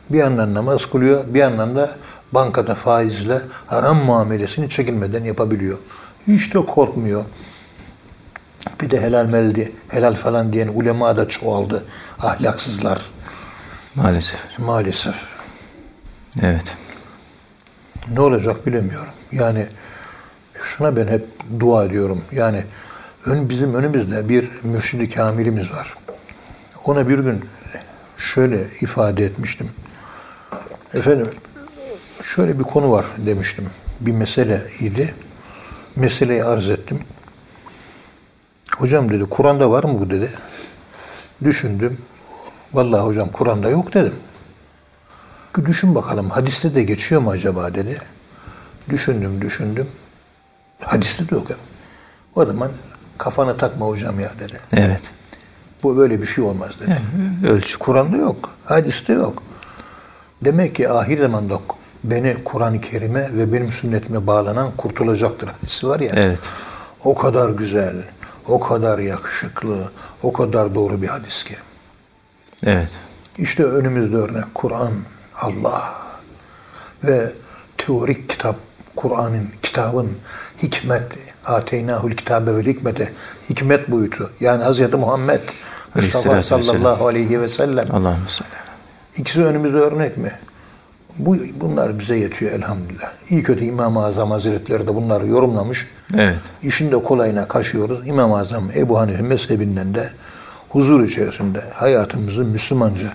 [0.09, 1.95] Bir yandan namaz kılıyor, bir yandan da
[2.31, 5.77] bankada faizle haram muamelesini çekinmeden yapabiliyor.
[6.27, 7.25] Hiç de korkmuyor.
[8.81, 11.85] Bir de helal meldi, helal falan diyen ulema da çoğaldı.
[12.19, 13.01] Ahlaksızlar
[13.95, 14.39] Maalesef.
[14.59, 15.25] maalesef.
[16.41, 16.75] Evet.
[18.13, 19.13] Ne olacak bilemiyorum.
[19.31, 19.65] Yani
[20.61, 21.25] şuna ben hep
[21.59, 22.21] dua ediyorum.
[22.31, 22.63] Yani
[23.25, 25.93] ön, bizim önümüzde bir mürşidi kamilimiz var.
[26.85, 27.45] Ona bir gün
[28.17, 29.69] şöyle ifade etmiştim.
[30.93, 31.29] Efendim
[32.23, 33.69] şöyle bir konu var demiştim.
[33.99, 35.13] Bir mesele idi.
[35.95, 36.99] Meseleyi arz ettim.
[38.77, 40.29] Hocam dedi Kur'an'da var mı bu dedi.
[41.43, 41.97] Düşündüm.
[42.75, 44.13] Vallahi hocam Kur'an'da yok dedim.
[45.65, 47.97] Düşün bakalım hadiste de geçiyor mu acaba dedi.
[48.89, 49.87] Düşündüm düşündüm.
[50.79, 51.47] Hadiste de yok.
[52.35, 52.71] O zaman
[53.17, 54.57] kafana takma hocam ya dedi.
[54.73, 55.01] Evet.
[55.83, 57.01] Bu böyle bir şey olmaz dedi.
[57.47, 57.79] Ölçü.
[57.79, 58.49] Kur'an'da yok.
[58.65, 59.43] Hadiste yok.
[60.41, 61.59] Demek ki ahir zamanda
[62.03, 66.11] beni Kur'an-ı Kerim'e ve benim sünnetime bağlanan kurtulacaktır hadisi var ya.
[66.15, 66.39] Evet.
[67.03, 67.95] O kadar güzel,
[68.47, 69.91] o kadar yakışıklı,
[70.23, 71.55] o kadar doğru bir hadis ki.
[72.63, 72.91] Evet.
[73.37, 74.91] İşte önümüzde örnek Kur'an,
[75.35, 75.93] Allah
[77.03, 77.31] ve
[77.77, 78.55] teorik kitap,
[78.95, 80.11] Kur'an'ın, kitabın
[80.63, 81.03] hikmet,
[81.45, 83.13] ateynahul kitabe ve hikmete,
[83.49, 84.31] hikmet boyutu.
[84.39, 84.93] Yani Hz.
[84.93, 85.41] Muhammed
[85.95, 87.95] Mustafa sallallahu aleyhi ve sellem.
[87.95, 88.27] Allah'ım.
[89.17, 90.31] İkisi önümüzde örnek mi?
[91.19, 93.11] Bu, bunlar bize yetiyor elhamdülillah.
[93.29, 95.87] İyi kötü İmam-ı Azam Hazretleri de bunları yorumlamış.
[96.17, 96.37] Evet.
[96.63, 98.07] İşin de kolayına kaşıyoruz.
[98.07, 100.09] İmam-ı Azam Ebu Hanife mezhebinden de
[100.69, 103.07] huzur içerisinde hayatımızı Müslümanca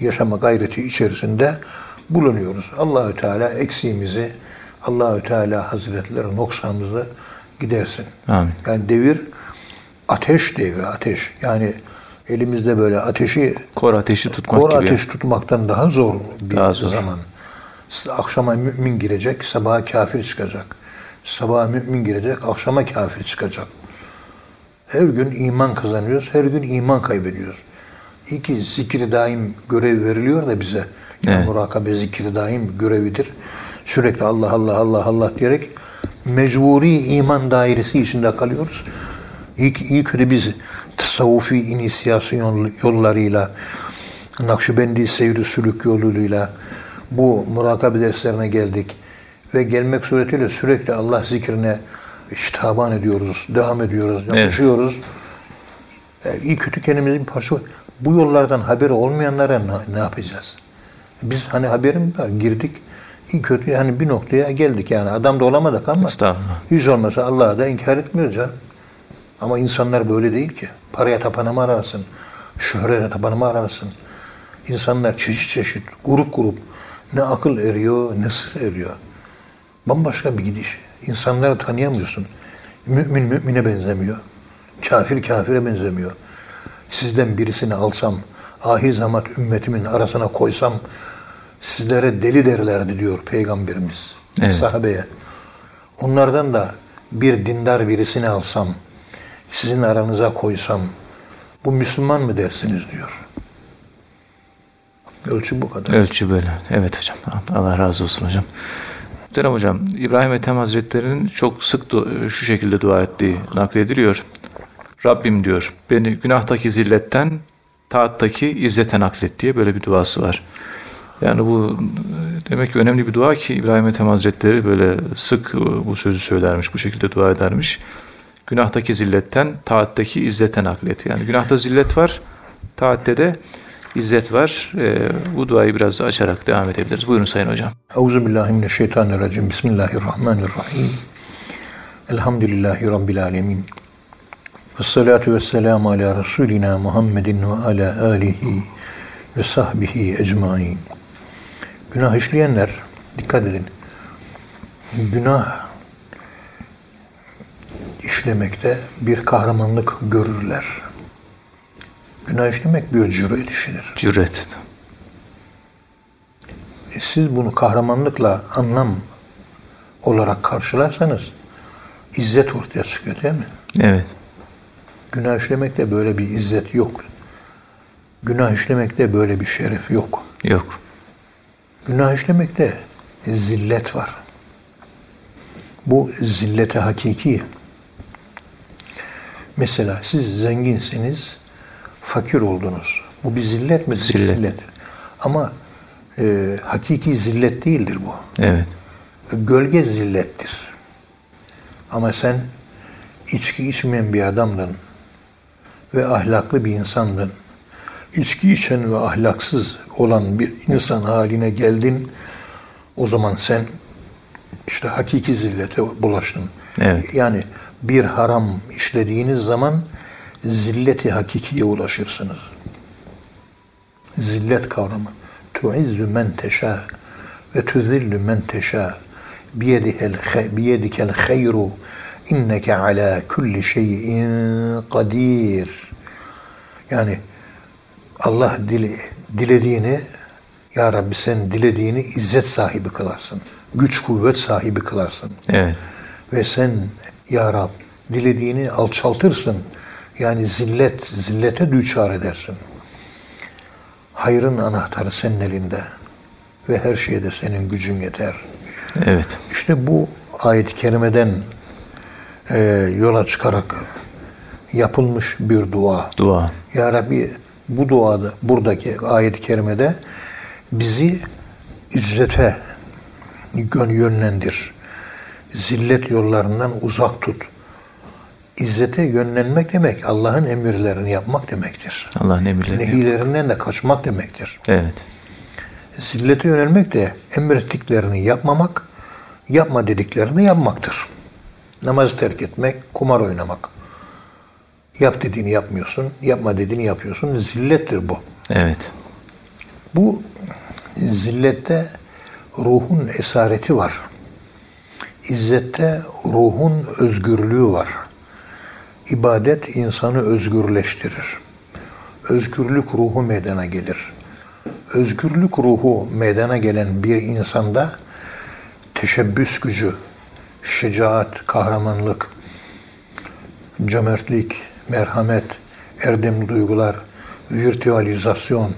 [0.00, 1.54] yaşama gayreti içerisinde
[2.10, 2.72] bulunuyoruz.
[2.78, 4.32] Allahü Teala eksiğimizi,
[4.82, 7.06] Allahü Teala Hazretleri noksanımızı
[7.60, 8.04] gidersin.
[8.28, 8.50] Amin.
[8.66, 9.20] Yani devir
[10.08, 11.34] ateş devri, ateş.
[11.42, 11.74] Yani
[12.28, 14.78] elimizde böyle ateşi Kor ateşi tutmak Kor gibi.
[14.78, 16.86] ateş tutmaktan daha zor bir Daha zor.
[16.88, 17.18] zaman.
[18.10, 20.76] Akşama mümin girecek, sabaha kafir çıkacak.
[21.24, 23.66] Sabaha mümin girecek, akşama kafir çıkacak.
[24.86, 27.56] Her gün iman kazanıyoruz, her gün iman kaybediyoruz.
[28.30, 30.84] İyi ki zikri daim görev veriliyor da bize.
[31.26, 31.46] Yani Evet.
[31.48, 33.28] murakabe zikri daim görevidir.
[33.84, 35.70] Sürekli Allah Allah Allah Allah diyerek
[36.24, 38.84] mecburi iman dairesi içinde kalıyoruz.
[39.58, 40.50] İyi, iyi kötü biz
[40.96, 43.50] tasavvufi inisiyasyon yollarıyla,
[44.40, 46.52] Nakşibendi seyri sülük yoluyla
[47.10, 48.96] bu murakabe derslerine geldik.
[49.54, 51.78] Ve gelmek suretiyle sürekli Allah zikrine
[52.30, 54.36] iştihaban ediyoruz, devam ediyoruz, Evet.
[54.40, 55.00] yapışıyoruz.
[56.24, 57.56] E, iyi kötü kendimizin bir parça.
[58.00, 60.56] Bu yollardan haberi olmayanlara ne, ne yapacağız?
[61.22, 62.76] Biz hani haberimiz var, girdik.
[63.32, 65.10] İyi kötü yani bir noktaya geldik yani.
[65.10, 66.08] Adam da olamadık ama
[66.70, 68.52] hiç olmasa Allah'a da inkar etmiyoruz canım.
[69.40, 70.68] Ama insanlar böyle değil ki.
[70.92, 72.04] Paraya tapana mı ararsın?
[72.58, 73.88] Şöhrete tapana mı ararsın?
[74.68, 76.58] İnsanlar çeşit çeşit, grup grup.
[77.12, 78.90] Ne akıl eriyor, ne sır eriyor.
[79.86, 80.78] Bambaşka bir gidiş.
[81.06, 82.26] İnsanları tanıyamıyorsun.
[82.86, 84.16] Mümin mümine benzemiyor.
[84.88, 86.12] Kafir kafire benzemiyor.
[86.90, 88.14] Sizden birisini alsam,
[88.62, 90.74] ahir zaman ümmetimin arasına koysam
[91.60, 94.54] sizlere deli derlerdi diyor Peygamberimiz Evet.
[94.54, 95.04] sahabeye.
[96.00, 96.74] Onlardan da
[97.12, 98.68] bir dindar birisini alsam,
[99.50, 100.80] sizin aranıza koysam,
[101.64, 103.26] bu Müslüman mı dersiniz diyor.
[105.30, 105.94] Ölçü bu kadar.
[105.94, 106.50] Ölçü böyle.
[106.70, 107.16] Evet hocam.
[107.54, 108.44] Allah razı olsun hocam.
[109.36, 114.24] Muhterem hocam, İbrahim Ethem Hazretleri'nin çok sık du- şu şekilde dua ettiği naklediliyor.
[115.06, 117.30] Rabbim diyor, beni günahtaki zilletten,
[117.88, 120.42] taattaki izzete naklet diye böyle bir duası var.
[121.20, 125.86] Yani bu e, demek ki önemli bir dua ki İbrahim Ethem Hazretleri böyle sık e,
[125.86, 127.78] bu sözü söylermiş, bu şekilde dua edermiş.
[128.46, 131.06] Günahtaki zilletten, taattaki izzete naklet.
[131.06, 132.20] Yani günahta zillet var,
[132.76, 133.36] taatte de
[133.96, 134.72] İzzet var.
[134.78, 134.98] Ee,
[135.36, 137.06] bu duayı biraz açarak devam edebiliriz.
[137.06, 137.72] Buyurun Sayın Hocam.
[137.96, 139.50] Euzubillahimineşşeytanirracim.
[139.50, 140.90] Bismillahirrahmanirrahim.
[142.08, 143.64] Elhamdülillahi Rabbil alemin.
[144.80, 148.62] Ve salatu ve selamu ala Resulina Muhammedin ve ala alihi
[149.36, 150.78] ve sahbihi ecmain.
[151.92, 152.70] Günah işleyenler,
[153.18, 153.66] dikkat edin.
[155.12, 155.66] Günah
[158.02, 160.64] işlemekte bir kahramanlık görürler.
[162.26, 163.92] Günah işlemek bir cüret işidir.
[163.96, 164.48] Cüret.
[166.94, 168.96] E, Siz bunu kahramanlıkla anlam
[170.02, 171.22] olarak karşılarsanız
[172.16, 173.46] izzet ortaya çıkıyor değil mi?
[173.80, 174.06] Evet.
[175.12, 177.04] Günah işlemekte böyle bir izzet yok.
[178.22, 180.22] Günah işlemekte böyle bir şeref yok.
[180.44, 180.80] Yok.
[181.86, 182.78] Günah işlemekte
[183.26, 184.10] zillet var.
[185.86, 187.42] Bu zillete hakiki.
[189.56, 191.36] Mesela siz zenginseniz
[192.06, 193.02] fakir oldunuz.
[193.24, 193.96] Bu bir zillet mi?
[193.96, 194.54] Zillet.
[195.20, 195.52] Ama
[196.18, 198.14] e, hakiki zillet değildir bu.
[198.42, 198.66] Evet.
[199.32, 200.60] Gölge zillettir.
[201.90, 202.40] Ama sen
[203.32, 204.70] içki içmeyen bir adamdın
[205.94, 207.32] ve ahlaklı bir insandın.
[208.16, 212.10] İçki içen ve ahlaksız olan bir insan haline geldin.
[212.96, 213.62] O zaman sen
[214.68, 216.42] işte hakiki zillete bulaştın.
[216.80, 217.14] Evet.
[217.14, 217.42] Yani
[217.82, 219.82] bir haram işlediğiniz zaman
[220.44, 222.38] zilleti hakikiye ulaşırsınız.
[224.18, 225.12] Zillet kavramı.
[225.54, 226.84] Tuizzu men teşâ
[227.56, 228.98] ve tuzillu men teşâ.
[229.54, 231.70] Biyedikel, hayru
[232.28, 235.70] inneke ala kulli şeyin kadir.
[236.90, 237.18] Yani
[238.20, 238.96] Allah dile,
[239.38, 240.00] dilediğini
[240.74, 243.40] ya Rabbi sen dilediğini izzet sahibi kılarsın.
[243.74, 245.30] Güç kuvvet sahibi kılarsın.
[245.48, 245.76] Evet.
[246.32, 246.70] Ve sen
[247.30, 247.70] ya Rab
[248.12, 249.56] dilediğini alçaltırsın.
[250.18, 252.54] Yani zillet, zillete düçar edersin.
[254.14, 255.80] Hayrın anahtarı senin elinde.
[256.68, 258.34] Ve her şeyde senin gücün yeter.
[259.04, 259.26] Evet.
[259.52, 261.28] İşte bu ayet-i kerimeden
[262.50, 262.58] e,
[262.98, 263.74] yola çıkarak
[264.72, 266.10] yapılmış bir dua.
[266.16, 266.50] Dua.
[266.74, 267.34] Ya Rabbi
[267.68, 269.94] bu duada, buradaki ayet-i kerimede
[270.72, 271.20] bizi
[271.90, 272.56] izzete
[273.54, 274.74] yön- yönlendir.
[275.54, 277.42] Zillet yollarından uzak tut.
[278.56, 282.06] İzzete yönlenmek demek Allah'ın emirlerini yapmak demektir.
[282.20, 282.78] Allah'ın emirleri.
[282.78, 284.60] Nehilerinden de kaçmak demektir.
[284.68, 284.94] Evet.
[285.98, 288.82] Zillete yönelmek de emrettiklerini yapmamak,
[289.48, 291.06] yapma dediklerini yapmaktır.
[291.82, 293.68] Namazı terk etmek, kumar oynamak.
[295.00, 297.38] Yap dediğini yapmıyorsun, yapma dediğini yapıyorsun.
[297.38, 298.18] Zillettir bu.
[298.50, 298.90] Evet.
[299.94, 300.22] Bu
[300.96, 301.90] zillette
[302.58, 304.00] ruhun esareti var.
[305.28, 307.88] İzzette ruhun özgürlüğü var.
[309.10, 311.38] İbadet insanı özgürleştirir.
[312.28, 314.12] Özgürlük ruhu meydana gelir.
[314.94, 317.92] Özgürlük ruhu meydana gelen bir insanda
[318.94, 319.94] teşebbüs gücü,
[320.62, 322.30] şecaat, kahramanlık,
[323.84, 324.52] cömertlik,
[324.88, 325.44] merhamet,
[326.02, 326.96] erdemli duygular,
[327.50, 328.70] virtüalizasyon,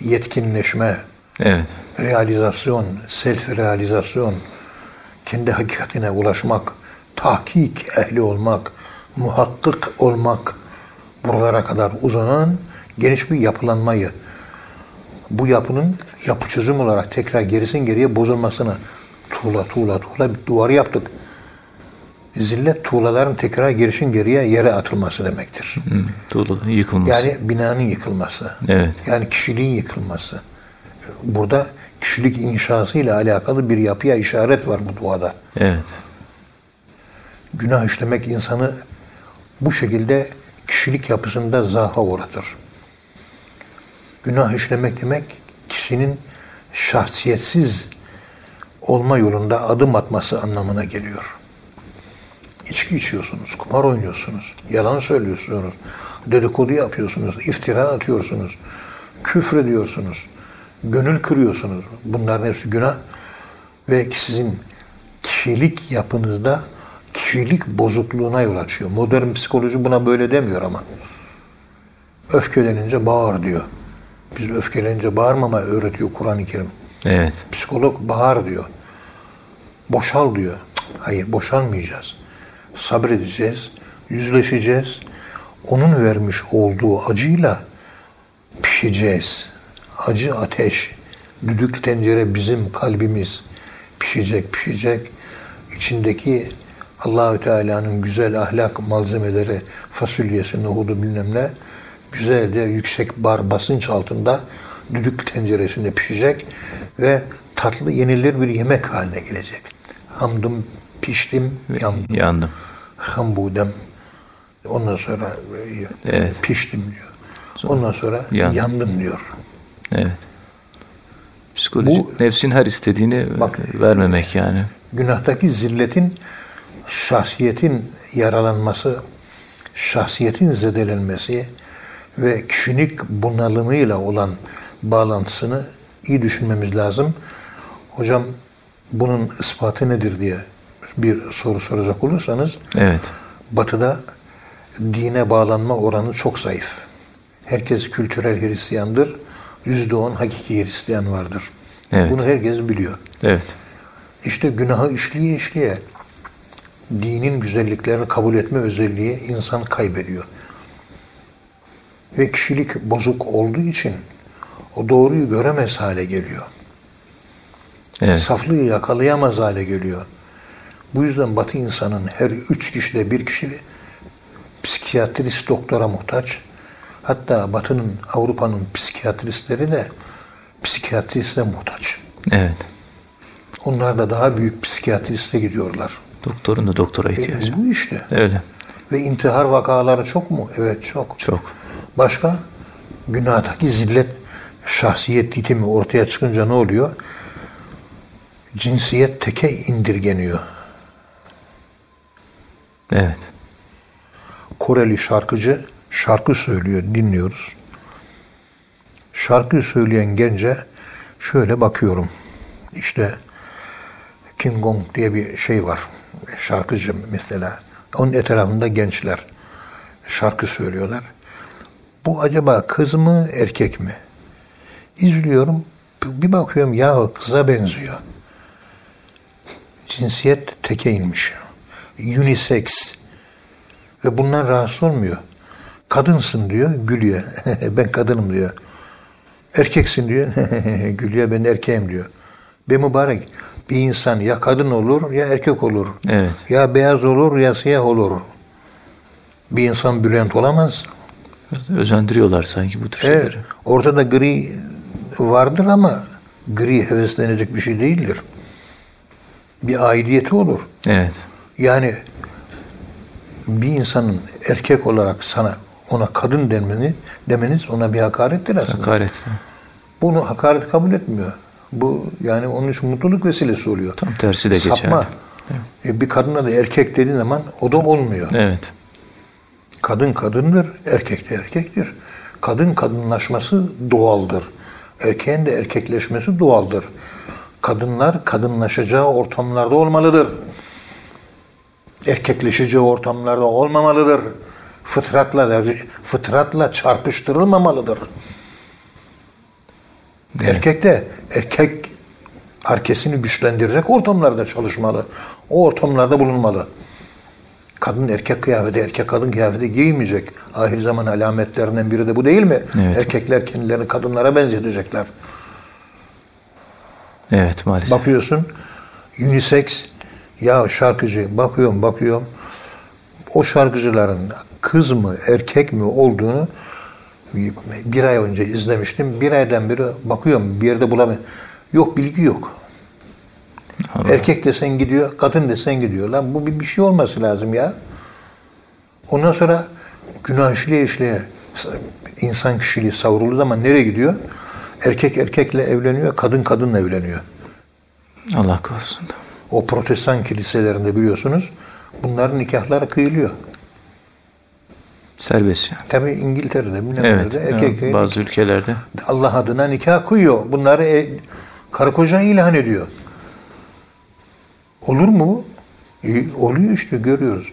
[0.00, 0.96] yetkinleşme,
[1.40, 1.66] Evet.
[2.00, 4.34] realizasyon, self realizasyon,
[5.26, 6.72] kendi hakikatine ulaşmak,
[7.16, 8.72] tahkik ehli olmak,
[9.20, 10.54] muhakkik olmak,
[11.26, 12.56] buralara kadar uzanan
[12.98, 14.10] geniş bir yapılanmayı,
[15.30, 15.94] bu yapının
[16.26, 18.74] yapı çözüm olarak tekrar gerisin geriye bozulmasını
[19.30, 21.10] tuğla tuğla tuğla bir duvarı yaptık.
[22.36, 25.74] Zillet tuğlaların tekrar gerisin geriye yere atılması demektir.
[26.28, 27.10] Tuğlaların yıkılması.
[27.10, 28.50] Yani binanın yıkılması.
[28.68, 28.94] Evet.
[29.06, 30.40] Yani kişiliğin yıkılması.
[31.22, 31.66] Burada
[32.00, 35.32] kişilik inşası ile alakalı bir yapıya işaret var bu duada.
[35.56, 35.84] Evet.
[37.54, 38.72] Günah işlemek insanı
[39.60, 40.28] bu şekilde
[40.66, 42.44] kişilik yapısında zaha uğratır.
[44.24, 45.24] Günah işlemek demek
[45.68, 46.20] kişinin
[46.72, 47.88] şahsiyetsiz
[48.82, 51.36] olma yolunda adım atması anlamına geliyor.
[52.70, 55.74] İçki içiyorsunuz, kumar oynuyorsunuz, yalan söylüyorsunuz,
[56.26, 58.58] dedikodu yapıyorsunuz, iftira atıyorsunuz,
[59.24, 60.26] küfür ediyorsunuz,
[60.84, 61.84] gönül kırıyorsunuz.
[62.04, 62.96] Bunların hepsi günah
[63.88, 64.60] ve sizin
[65.22, 66.62] kişilik yapınızda
[67.30, 68.90] kişilik bozukluğuna yol açıyor.
[68.90, 70.84] Modern psikoloji buna böyle demiyor ama.
[72.32, 73.62] Öfkelenince bağır diyor.
[74.38, 76.70] Biz öfkelenince bağırmama öğretiyor Kur'an-ı Kerim.
[77.06, 77.32] Evet.
[77.52, 78.64] Psikolog bağır diyor.
[79.90, 80.54] Boşal diyor.
[80.98, 82.14] Hayır boşalmayacağız.
[82.74, 83.70] Sabredeceğiz.
[84.08, 85.00] Yüzleşeceğiz.
[85.68, 87.62] Onun vermiş olduğu acıyla
[88.62, 89.46] pişeceğiz.
[89.98, 90.94] Acı ateş.
[91.46, 93.42] Düdük tencere bizim kalbimiz.
[94.00, 95.10] Pişecek pişecek.
[95.76, 96.48] İçindeki
[97.00, 101.50] Allahü Teala'nın güzel ahlak malzemeleri, fasulyesi, nohudu bilmem ne
[102.12, 104.40] güzelce yüksek bar basınç altında
[104.94, 106.46] düdük tenceresinde pişecek
[107.00, 107.22] ve
[107.56, 109.62] tatlı yenilir bir yemek haline gelecek.
[110.16, 110.66] Hamdım,
[111.02, 112.14] piştim, yandım.
[112.14, 112.50] Yandım.
[112.96, 113.68] Hambudem.
[114.68, 115.36] Ondan sonra
[116.06, 116.34] Evet.
[116.42, 117.10] piştim diyor.
[117.72, 118.56] Ondan sonra Yandım.
[118.56, 119.20] yandım diyor.
[119.92, 120.12] Evet.
[121.54, 124.64] Psikoloji Bu- nefsin her istediğini Bak- vermemek yani.
[124.92, 126.14] Günahtaki zilletin
[126.86, 129.00] şahsiyetin yaralanması,
[129.74, 131.48] şahsiyetin zedelenmesi
[132.18, 134.30] ve kişilik bunalımıyla olan
[134.82, 135.66] bağlantısını
[136.04, 137.14] iyi düşünmemiz lazım.
[137.90, 138.22] Hocam
[138.92, 140.36] bunun ispatı nedir diye
[140.96, 143.00] bir soru soracak olursanız Evet.
[143.50, 143.96] Batı'da
[144.80, 146.78] dine bağlanma oranı çok zayıf.
[147.44, 149.16] Herkes kültürel Hristiyandır.
[149.64, 151.42] Yüzde on hakiki Hristiyan vardır.
[151.92, 152.12] Evet.
[152.12, 152.98] Bunu herkes biliyor.
[153.22, 153.42] Evet.
[154.24, 155.78] İşte günahı işleye işleye
[156.90, 160.24] dinin güzelliklerini kabul etme özelliği insan kaybediyor.
[162.18, 163.94] Ve kişilik bozuk olduğu için
[164.76, 166.42] o doğruyu göremez hale geliyor.
[168.02, 168.18] Evet.
[168.22, 170.06] Saflığı yakalayamaz hale geliyor.
[170.94, 173.58] Bu yüzden Batı insanın her üç kişide bir kişi
[174.62, 176.38] psikiyatrist doktora muhtaç.
[177.02, 179.88] Hatta Batı'nın, Avrupa'nın psikiyatristleri de
[180.62, 181.98] psikiyatriste muhtaç.
[182.32, 182.56] Evet.
[183.64, 185.92] Onlar da daha büyük psikiyatriste gidiyorlar.
[186.24, 187.52] Doktorun da doktora E, ihtiyacı.
[187.56, 188.06] bu işte.
[188.10, 188.42] Öyle.
[188.92, 190.50] Ve intihar vakaları çok mu?
[190.58, 191.18] Evet çok.
[191.18, 191.40] Çok.
[191.98, 192.36] Başka?
[193.08, 194.06] Günahtaki zillet
[194.66, 196.90] şahsiyet ditimi ortaya çıkınca ne oluyor?
[198.56, 200.38] Cinsiyet teke indirgeniyor.
[202.92, 203.16] Evet.
[204.58, 207.56] Koreli şarkıcı şarkı söylüyor, dinliyoruz.
[209.12, 210.56] Şarkı söyleyen gence
[211.18, 212.08] şöyle bakıyorum.
[212.72, 213.14] İşte
[214.40, 215.80] King Kong diye bir şey var.
[216.38, 217.60] Şarkıcı mesela.
[217.96, 219.26] Onun etrafında gençler
[220.06, 221.04] şarkı söylüyorlar.
[222.06, 223.96] Bu acaba kız mı erkek mi?
[224.98, 225.64] İzliyorum.
[226.04, 227.98] Bir bakıyorum ya kıza benziyor.
[229.86, 231.34] Cinsiyet teke inmiş.
[231.98, 232.94] Unisex.
[234.04, 235.16] Ve bundan rahatsız olmuyor.
[235.88, 237.22] Kadınsın diyor, gülüyor.
[237.62, 238.52] ben kadınım diyor.
[239.54, 240.34] Erkeksin diyor,
[240.88, 242.06] gülüyor ben erkeğim diyor.
[242.70, 243.28] Be mübarek
[243.70, 245.86] bir insan ya kadın olur ya erkek olur.
[246.08, 246.30] Evet.
[246.48, 248.12] Ya beyaz olur ya siyah olur.
[249.50, 250.84] Bir insan bülent olamaz.
[251.76, 253.38] Özendiriyorlar sanki bu tür Evet, şeyleri.
[253.64, 254.52] ortada gri
[255.18, 256.04] vardır ama
[256.54, 258.20] gri heveslenecek bir şey değildir.
[259.62, 260.60] Bir aidiyeti olur.
[260.86, 261.12] Evet.
[261.58, 261.94] Yani
[263.48, 264.16] bir insanın
[264.50, 265.56] erkek olarak sana
[265.90, 266.94] ona kadın demeni,
[267.28, 268.78] demeniz ona bir hakarettir aslında.
[268.86, 269.12] Hakaret.
[270.02, 271.32] Bunu hakaret kabul etmiyor.
[271.72, 273.94] Bu yani onun için mutluluk vesilesi oluyor.
[273.94, 274.76] Tam tersi de Sapma.
[274.76, 275.06] geçerli.
[275.84, 278.28] E, bir kadına da erkek dediğin zaman o da olmuyor.
[278.34, 278.72] Evet.
[279.82, 281.94] Kadın kadındır, erkek de erkektir.
[282.40, 284.44] Kadın kadınlaşması doğaldır.
[285.00, 286.84] Erkeğin de erkekleşmesi doğaldır.
[287.60, 290.28] Kadınlar kadınlaşacağı ortamlarda olmalıdır.
[292.06, 294.20] Erkekleşeceği ortamlarda olmamalıdır.
[294.84, 295.62] Fıtratla
[296.04, 297.98] fıtratla çarpıştırılmamalıdır.
[300.44, 301.90] Erkek de erkek
[302.64, 305.06] arkesini güçlendirecek ortamlarda çalışmalı.
[305.50, 306.66] O ortamlarda bulunmalı.
[307.80, 310.28] Kadın erkek kıyafeti, erkek kadın kıyafeti giymeyecek.
[310.54, 312.62] Ahir zaman alametlerinden biri de bu değil mi?
[312.80, 312.98] Evet.
[312.98, 315.06] Erkekler kendilerini kadınlara benzetecekler.
[317.32, 317.98] Evet maalesef.
[317.98, 318.46] Bakıyorsun
[319.18, 319.84] unisex
[320.40, 322.24] ya şarkıcı bakıyorum bakıyorum
[323.34, 324.18] o şarkıcıların
[324.60, 326.48] kız mı erkek mi olduğunu
[327.84, 329.20] bir ay önce izlemiştim.
[329.20, 331.26] Bir aydan beri bakıyorum bir yerde bulamıyorum.
[331.72, 332.52] Yok bilgi yok.
[333.94, 334.14] Allah.
[334.14, 336.08] Erkek desen gidiyor, kadın desen gidiyor.
[336.08, 337.74] Lan bu bir, bir şey olması lazım ya.
[339.10, 339.68] Ondan sonra
[340.24, 341.22] günah işleye işleye
[342.20, 344.14] insan kişiliği savrulduğu zaman nereye gidiyor?
[344.84, 347.20] Erkek erkekle evleniyor, kadın kadınla evleniyor.
[348.36, 349.08] Allah korusun.
[349.50, 351.50] O protestan kiliselerinde biliyorsunuz
[352.02, 353.30] bunların nikahları kıyılıyor.
[355.20, 355.88] Serbest yani.
[355.88, 357.34] Tabi İngiltere'de bilmem Evet.
[357.34, 358.74] erkek yani bazı ülkelerde.
[359.06, 360.52] Allah adına nikah kıyıyor.
[360.52, 361.08] Bunları e,
[361.72, 362.86] karı koca ilan ediyor.
[364.86, 365.44] Olur mu?
[366.04, 367.52] E, oluyor işte görüyoruz.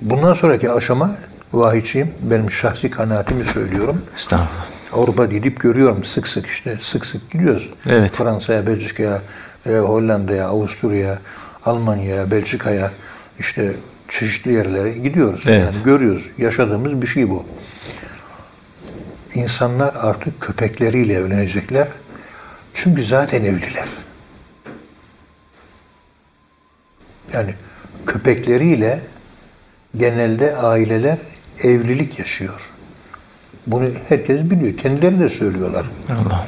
[0.00, 1.10] Bundan sonraki aşama
[1.52, 2.10] vahiyçiyim.
[2.20, 4.02] Benim şahsi kanaatimi söylüyorum.
[4.16, 4.64] Estağfurullah.
[4.92, 7.70] Avrupa gidip görüyorum sık sık işte sık sık gidiyoruz.
[7.86, 8.12] Evet.
[8.12, 9.22] Fransa'ya, Belçika'ya,
[9.66, 11.18] e, Hollanda'ya, Avusturya'ya,
[11.64, 12.90] Almanya'ya, Belçika'ya
[13.38, 13.72] işte
[14.08, 15.44] çeşitli yerlere gidiyoruz.
[15.48, 15.64] Evet.
[15.64, 16.30] Yani görüyoruz.
[16.38, 17.44] Yaşadığımız bir şey bu.
[19.34, 21.88] İnsanlar artık köpekleriyle evlenecekler.
[22.74, 23.88] Çünkü zaten evliler.
[27.32, 27.54] Yani
[28.06, 29.00] köpekleriyle
[29.96, 31.18] genelde aileler
[31.62, 32.70] evlilik yaşıyor.
[33.66, 34.76] Bunu herkes biliyor.
[34.76, 35.86] Kendileri de söylüyorlar.
[36.10, 36.46] Allah.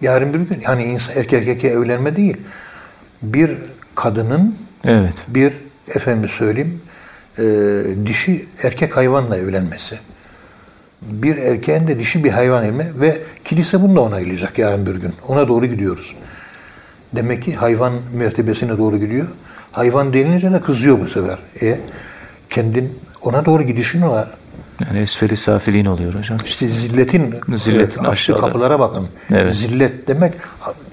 [0.00, 2.36] Yarın bir gün hani insan erkek erkeğe evlenme değil.
[3.22, 3.58] Bir
[3.94, 5.14] kadının Evet.
[5.28, 5.52] bir
[5.96, 6.80] efendim söyleyeyim
[7.38, 7.44] e,
[8.06, 9.98] dişi erkek hayvanla evlenmesi.
[11.02, 15.12] Bir erkeğin de dişi bir hayvan evlenme ve kilise bunu da onaylayacak yarın bir gün.
[15.28, 16.16] Ona doğru gidiyoruz.
[17.16, 19.26] Demek ki hayvan mertebesine doğru gidiyor.
[19.72, 21.38] Hayvan denilince de kızıyor bu sefer.
[21.62, 21.80] E
[22.50, 24.28] kendin ona doğru gidişin ona
[24.86, 26.38] Yani esferi safiliğin oluyor hocam.
[26.44, 29.08] işte zilletin Zilletin açtığı kapılara bakın.
[29.30, 29.54] Evet.
[29.54, 30.34] Zillet demek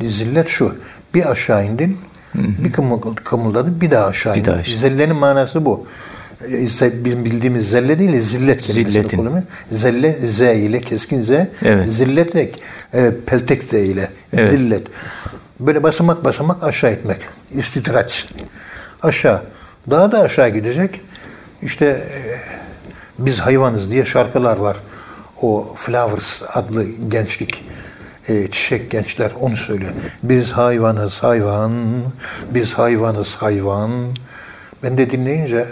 [0.01, 0.75] zillet şu.
[1.13, 1.97] Bir aşağı indin,
[2.38, 4.76] bir kımıl- kımıldadın, bir daha aşağı daha aşağı.
[4.76, 5.88] Zellenin manası bu.
[6.59, 9.18] İse Bizim bildiğimiz zelle değil, zillet Zilletin.
[9.18, 9.43] kullanıyor.
[9.72, 11.91] Zelle Z ile keskin Z, Evet.
[11.91, 12.51] zillet e,
[13.26, 14.49] peltek Z ile Evet.
[14.49, 14.88] zillet.
[15.59, 17.18] Böyle basamak basamak aşağı etmek.
[17.57, 18.28] İstitraç.
[19.01, 19.41] Aşağı.
[19.89, 21.01] Daha da aşağı gidecek.
[21.62, 22.20] İşte e,
[23.20, 24.78] biz hayvanız diye şarkılar var.
[25.41, 27.64] O Flowers adlı gençlik
[28.28, 29.91] e, çiçek gençler onu söylüyor.
[30.23, 31.71] Biz hayvanız hayvan,
[32.49, 33.91] biz hayvanız hayvan.
[34.84, 35.67] Ben de dinleyince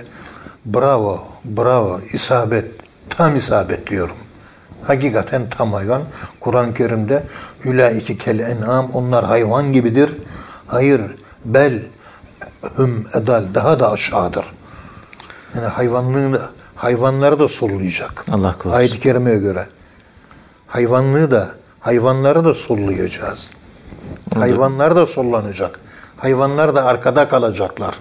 [0.66, 2.66] bravo, bravo, isabet,
[3.10, 4.16] tam isabet diyorum.
[4.84, 6.02] Hakikaten tam hayvan.
[6.40, 7.24] Kur'an-ı Kerim'de
[7.66, 10.18] ülaiki kel en'am onlar hayvan gibidir.
[10.68, 11.02] Hayır,
[11.46, 11.80] bel
[12.78, 14.46] hüm edal daha da aşağıdır.
[15.56, 16.42] Yani hayvanlığını
[16.76, 18.26] hayvanları da soluyacak.
[18.32, 18.78] Allah korusun.
[18.78, 19.68] Ayet-i kerimeye göre.
[20.68, 21.50] Hayvanlığı da
[21.84, 23.50] hayvanları da sollayacağız.
[24.34, 25.80] Hayvanlar da sollanacak.
[26.18, 27.96] Hayvanlar da arkada kalacaklar.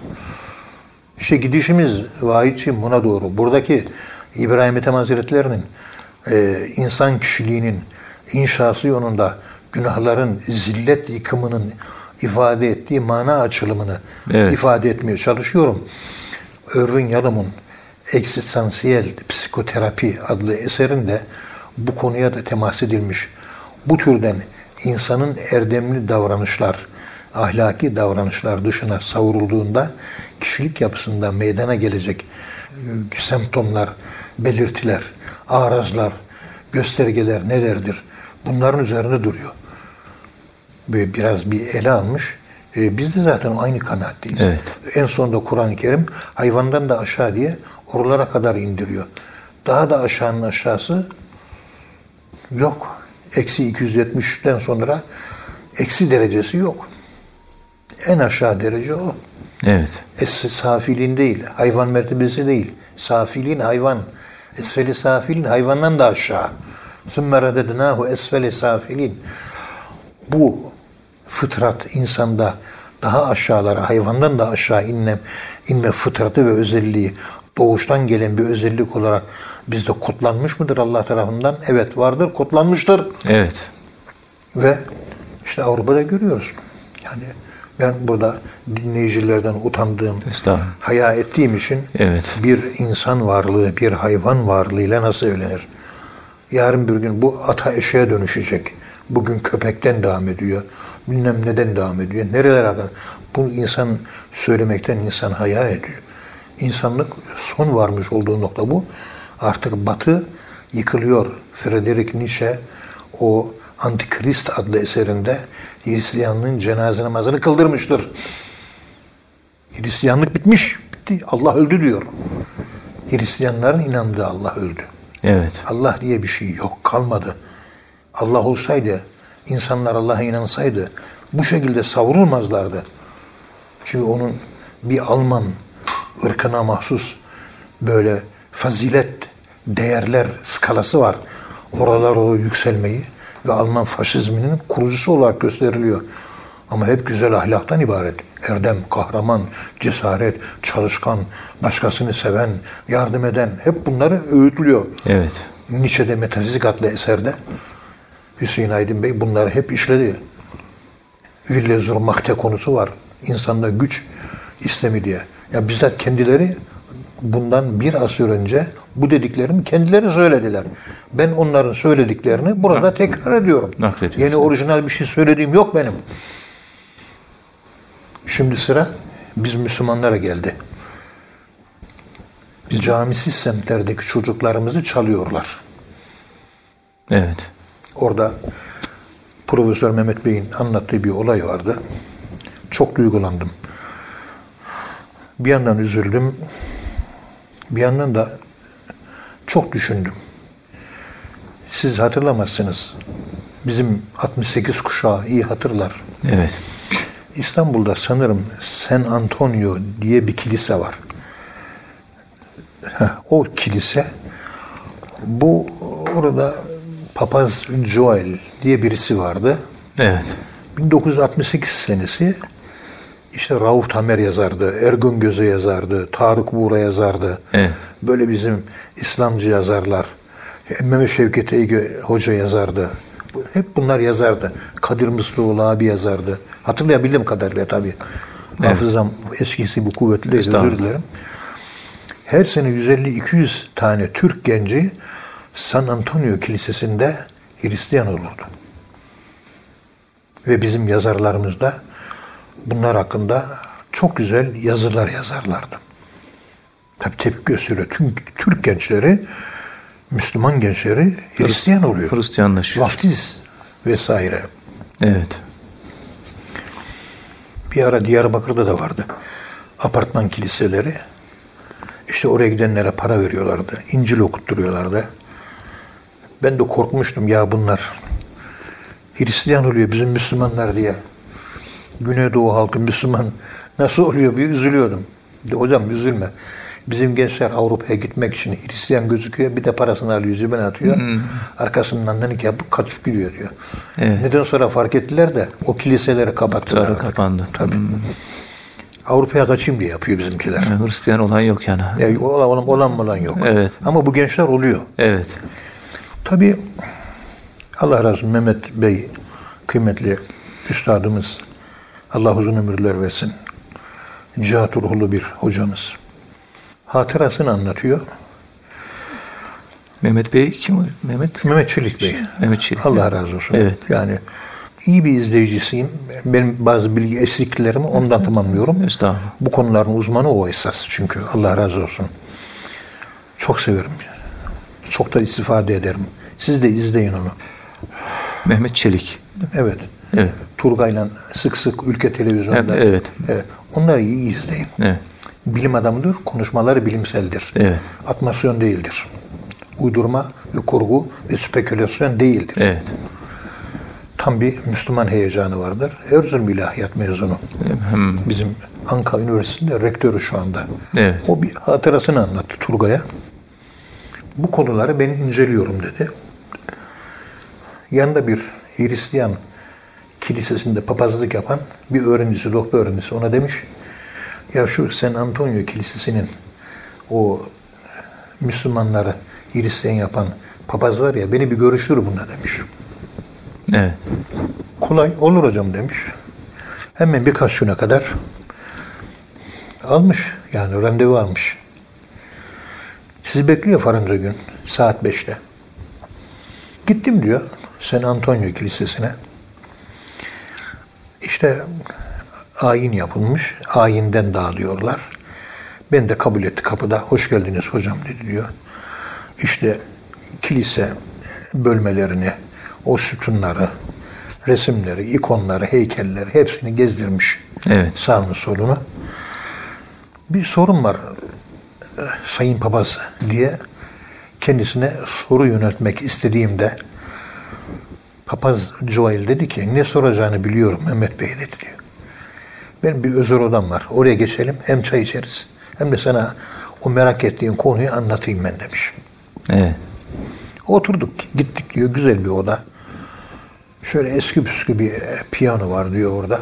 [1.19, 3.37] İşte gidişimiz vahidçiyim buna doğru.
[3.37, 3.87] Buradaki
[4.35, 5.65] İbrahim Ethem Hazretleri'nin
[6.31, 7.79] e, insan kişiliğinin
[8.33, 9.37] inşası yolunda
[9.71, 11.73] günahların zillet yıkımının
[12.21, 13.97] ifade ettiği mana açılımını
[14.31, 14.53] Evet.
[14.53, 15.83] ifade etmeye çalışıyorum.
[16.75, 17.47] Irving Yalom'un
[18.13, 21.21] Eksistansiyel Psikoterapi adlı eserinde
[21.77, 23.29] bu konuya da temas edilmiş.
[23.85, 24.35] Bu türden
[24.83, 26.87] insanın erdemli davranışlar,
[27.33, 29.91] ahlaki davranışlar dışına savrulduğunda
[30.39, 32.25] kişilik yapısında meydana gelecek
[32.71, 33.89] e, semptomlar,
[34.39, 35.01] belirtiler,
[35.49, 36.13] arazlar,
[36.71, 38.03] göstergeler nelerdir?
[38.45, 39.51] Bunların üzerine duruyor.
[40.87, 42.35] Böyle biraz bir ele almış.
[42.75, 44.41] E, biz de zaten aynı kanaatteyiz.
[44.41, 44.63] Evet.
[44.95, 47.57] En sonunda Kur'an-ı Kerim hayvandan da aşağı diye
[47.93, 49.05] oralara kadar indiriyor.
[49.67, 51.07] Daha da aşağının aşağısı
[52.51, 53.02] yok
[53.36, 55.02] Eksi 270'ten sonra
[55.78, 56.88] eksi derecesi yok.
[58.06, 59.14] En aşağı derece o.
[59.64, 59.88] Evet.
[60.20, 62.74] Es safiliğin değil, hayvan mertebesi değil.
[62.96, 63.98] Safiliğin hayvan.
[64.58, 66.50] Esfeli safilin hayvandan da aşağı.
[67.16, 69.20] ثُمَّ رَدَدْنَاهُ esfeli safilin.
[70.28, 70.72] Bu
[71.28, 72.54] fıtrat insanda
[73.02, 75.18] daha aşağılara, hayvandan da aşağı inme,
[75.68, 77.14] inme fıtratı ve özelliği
[77.57, 79.23] doğuştan gelen bir özellik olarak
[79.67, 81.55] bizde kutlanmış mıdır Allah tarafından?
[81.67, 83.07] Evet vardır, kutlanmıştır.
[83.29, 83.55] Evet.
[84.55, 84.77] Ve
[85.45, 86.51] işte Avrupa'da görüyoruz.
[87.05, 87.23] Yani
[87.79, 88.37] ben burada
[88.75, 90.19] dinleyicilerden utandığım,
[90.79, 92.25] haya ettiğim için Evet.
[92.43, 95.67] bir insan varlığı, bir hayvan varlığıyla nasıl evlenir?
[96.51, 98.73] Yarın bir gün bu ata eşeğe dönüşecek.
[99.09, 100.61] Bugün köpekten devam ediyor.
[101.07, 102.25] Bilmem neden devam ediyor.
[102.31, 102.85] Nerelere kadar?
[103.35, 103.97] Bu insan
[104.31, 106.01] söylemekten insan haya ediyor.
[106.59, 108.85] İnsanlık son varmış olduğu nokta bu.
[109.39, 110.23] Artık batı
[110.73, 111.25] yıkılıyor.
[111.53, 112.59] Friedrich Nietzsche
[113.19, 115.39] o Antikrist adlı eserinde
[115.83, 118.09] Hristiyanlığın cenaze namazını kıldırmıştır.
[119.77, 120.79] Hristiyanlık bitmiş.
[120.93, 121.25] Bitti.
[121.27, 122.03] Allah öldü diyor.
[123.09, 124.81] Hristiyanların inandığı Allah öldü.
[125.23, 125.51] Evet.
[125.67, 126.83] Allah diye bir şey yok.
[126.83, 127.35] Kalmadı.
[128.13, 129.01] Allah olsaydı,
[129.47, 130.91] insanlar Allah'a inansaydı
[131.33, 132.83] bu şekilde savrulmazlardı.
[133.85, 134.33] Çünkü onun
[134.83, 135.43] bir Alman
[136.25, 137.15] ırkına mahsus
[137.81, 138.21] böyle
[138.51, 139.13] fazilet,
[139.67, 141.15] değerler skalası var.
[141.79, 143.03] Oralar o yükselmeyi
[143.45, 146.01] ve Alman faşizminin kurucusu olarak gösteriliyor.
[146.71, 148.15] Ama hep güzel ahlaktan ibaret.
[148.47, 149.41] Erdem, kahraman,
[149.79, 151.19] cesaret, çalışkan,
[151.63, 152.49] başkasını seven,
[152.87, 154.85] yardım eden hep bunları öğütlüyor.
[155.05, 155.31] Evet.
[155.69, 157.33] Nietzsche'de Metafizik adlı eserde
[158.41, 160.15] Hüseyin Aydın Bey bunları hep işledi.
[161.47, 162.89] Wille zur Macht'e konusu var.
[163.27, 164.03] İnsanda güç
[164.61, 165.21] istemi diye.
[165.53, 166.55] Ya bizzat kendileri
[167.21, 170.63] bundan bir asır önce bu dediklerimi kendileri söylediler.
[171.13, 173.71] Ben onların söylediklerini burada tekrar ediyorum.
[174.17, 175.93] Yeni orijinal bir şey söylediğim yok benim.
[178.27, 178.89] Şimdi sıra
[179.37, 180.55] biz Müslümanlara geldi.
[182.69, 185.59] Camisiz semtlerdeki çocuklarımızı çalıyorlar.
[187.11, 187.51] Evet.
[187.95, 188.31] Orada
[189.47, 191.79] Profesör Mehmet Bey'in anlattığı bir olay vardı.
[192.71, 193.49] Çok duygulandım.
[195.39, 196.35] Bir yandan üzüldüm.
[197.69, 198.31] Bir yandan da
[199.47, 200.13] çok düşündüm.
[201.71, 202.93] Siz hatırlamazsınız.
[203.65, 206.01] Bizim 68 kuşağı iyi hatırlar.
[206.31, 206.57] Evet.
[207.35, 210.95] İstanbul'da sanırım San Antonio diye bir kilise var.
[212.83, 214.11] Heh, o kilise
[215.25, 215.67] bu
[216.15, 216.55] orada
[217.15, 219.57] Papaz Joel diye birisi vardı.
[219.99, 220.23] Evet.
[220.77, 222.35] 1968 senesi
[223.35, 227.41] işte Rauf Tamer yazardı, Ergun Göze yazardı, Tarık Buğra yazardı.
[227.53, 227.71] Evet.
[228.03, 228.63] Böyle bizim
[228.95, 230.05] İslamcı yazarlar.
[230.81, 232.89] Mehmet Şevket Ege Hoca yazardı.
[233.53, 234.53] Hep bunlar yazardı.
[234.75, 236.39] Kadir Mıslıoğlu abi yazardı.
[236.63, 237.93] Hatırlayabildiğim kadarıyla tabii.
[238.61, 241.03] Hafızam eskisi bu kuvvetli özür dilerim.
[242.25, 244.91] Her sene 150-200 tane Türk genci
[245.53, 247.15] San Antonio Kilisesi'nde
[247.61, 248.43] Hristiyan olurdu.
[250.47, 251.73] Ve bizim yazarlarımız da
[252.65, 253.45] bunlar hakkında
[253.91, 255.79] çok güzel yazılar yazarlardı.
[256.99, 257.87] Tabii tepki gösteriyor.
[257.89, 259.21] Tüm Türk gençleri,
[260.11, 262.11] Müslüman gençleri Hristiyan oluyor.
[262.11, 262.85] Hristiyanlaşıyor.
[262.85, 263.37] Vaftiz
[263.85, 264.41] vesaire.
[265.01, 265.39] Evet.
[267.75, 269.05] Bir ara Diyarbakır'da da vardı.
[269.79, 270.93] Apartman kiliseleri.
[272.09, 273.83] İşte oraya gidenlere para veriyorlardı.
[273.91, 275.09] İncil okutturuyorlardı.
[276.43, 277.91] Ben de korkmuştum ya bunlar
[279.15, 280.95] Hristiyan oluyor bizim Müslümanlar diye.
[282.01, 283.25] Güneydoğu halkı Müslüman
[283.79, 285.03] nasıl oluyor bir üzülüyordum.
[285.51, 286.27] De, hocam üzülme.
[286.87, 289.55] Bizim gençler Avrupa'ya gitmek için Hristiyan gözüküyor.
[289.55, 290.97] Bir de parasını alıyor, cebine atıyor.
[291.57, 293.49] Arkasından nanik yapıp kaçıp gidiyor diyor.
[293.97, 294.19] Evet.
[294.21, 296.89] Neden sonra fark ettiler de o kiliseleri kapattılar.
[296.89, 297.01] Artık.
[297.01, 297.47] kapandı.
[297.53, 297.75] Tabii.
[299.05, 300.61] Avrupa'ya kaçayım diye yapıyor bizimkiler.
[300.69, 301.81] Yani Hristiyan olan yok yani.
[301.99, 303.37] Ya, olan, olan, olan olan yok.
[303.45, 303.71] Evet.
[303.85, 304.81] Ama bu gençler oluyor.
[304.97, 305.27] Evet.
[306.23, 306.55] Tabii
[307.79, 309.09] Allah razı olsun Mehmet Bey
[309.67, 310.19] kıymetli
[310.69, 311.37] üstadımız
[312.13, 313.31] Allah uzun ömürler versin.
[314.39, 315.93] Cihat ruhlu bir hocamız.
[316.85, 318.01] Hatırasını anlatıyor.
[320.01, 320.77] Mehmet Bey kim?
[320.77, 320.83] o?
[321.03, 321.45] Mehmet?
[321.45, 322.15] Mehmet Çelik Bey.
[322.39, 322.85] Mehmet Çelik.
[322.85, 323.55] Allah razı olsun.
[323.55, 323.77] Evet.
[323.89, 324.19] Yani
[324.85, 325.89] iyi bir izleyicisiyim.
[326.25, 328.83] Benim bazı bilgi eksikliklerimi ondan tamamlıyorum.
[328.83, 329.31] Estağfurullah.
[329.41, 331.19] Bu konuların uzmanı o esas çünkü.
[331.33, 332.05] Allah razı olsun.
[333.37, 333.91] Çok severim.
[334.89, 336.05] Çok da istifade ederim.
[336.37, 337.31] Siz de izleyin onu.
[338.45, 339.19] Mehmet Çelik.
[339.53, 339.77] Evet.
[340.17, 340.33] Evet.
[340.57, 342.75] Turgay'la sık sık ülke televizyonda.
[342.75, 343.45] Evet, evet.
[343.75, 344.67] Onları iyi izleyin.
[344.81, 344.99] Evet.
[345.45, 347.53] Bilim adamıdır, konuşmaları bilimseldir.
[347.55, 347.79] Evet.
[348.07, 349.07] Atmasyon değildir.
[349.79, 352.57] Uydurma ve kurgu ve spekülasyon değildir.
[352.59, 352.83] Evet.
[354.17, 355.97] Tam bir Müslüman heyecanı vardır.
[356.11, 357.37] Erzurum İlahiyat mezunu.
[357.91, 358.17] Hmm.
[358.29, 358.55] Bizim
[358.87, 360.67] Ankara Üniversitesi'nde rektörü şu anda.
[360.97, 361.15] Evet.
[361.27, 363.01] O bir hatırasını anlattı Turgay'a.
[364.37, 366.11] Bu konuları ben inceliyorum dedi.
[367.91, 368.39] Yanında bir
[368.77, 369.31] Hristiyan
[370.27, 371.59] kilisesinde papazlık yapan
[371.89, 373.53] bir öğrencisi, doktor öğrencisi ona demiş
[374.53, 376.29] ya şu San Antonio Kilisesi'nin
[377.09, 377.45] o
[378.41, 379.15] Müslümanları
[379.53, 380.27] Hristiyan yapan
[380.67, 382.59] papaz var ya beni bir görüştür bununla demiş.
[383.73, 383.93] Evet.
[384.81, 385.97] Kolay olur hocam demiş.
[386.93, 388.13] Hemen birkaç güne kadar
[389.83, 390.27] almış.
[390.53, 391.57] Yani randevu almış.
[393.23, 394.33] Sizi bekliyor faranca gün
[394.65, 395.37] saat 5'te.
[396.87, 397.41] Gittim diyor
[397.79, 399.11] San Antonio Kilisesi'ne.
[401.23, 401.61] İşte
[402.61, 403.55] ayin yapılmış.
[403.69, 405.01] Ayinden dağılıyorlar.
[405.91, 406.99] Ben de kabul etti kapıda.
[406.99, 408.45] Hoş geldiniz hocam dedi diyor.
[409.43, 409.77] İşte
[410.41, 410.93] kilise
[411.53, 412.31] bölmelerini,
[412.85, 413.69] o sütunları,
[414.47, 417.39] resimleri, ikonları, heykelleri hepsini gezdirmiş.
[417.69, 417.91] Evet.
[417.95, 418.77] Sağını solunu.
[420.29, 420.97] Bir sorun var
[421.97, 422.97] e, Sayın Papaz
[423.29, 423.57] diye
[424.41, 426.77] kendisine soru yöneltmek istediğimde
[428.33, 431.77] Papaz Joel dedi ki ne soracağını biliyorum Mehmet Bey dedi diyor.
[432.83, 433.87] Benim bir özel odam var.
[433.89, 436.35] Oraya geçelim hem çay içeriz hem de sana
[436.81, 438.93] o merak ettiğin konuyu anlatayım ben demiş.
[439.49, 439.75] Evet.
[440.67, 441.89] Oturduk, gittik diyor.
[441.89, 442.63] Güzel bir oda.
[443.83, 446.39] Şöyle eski püskü bir e, piyano var diyor orada.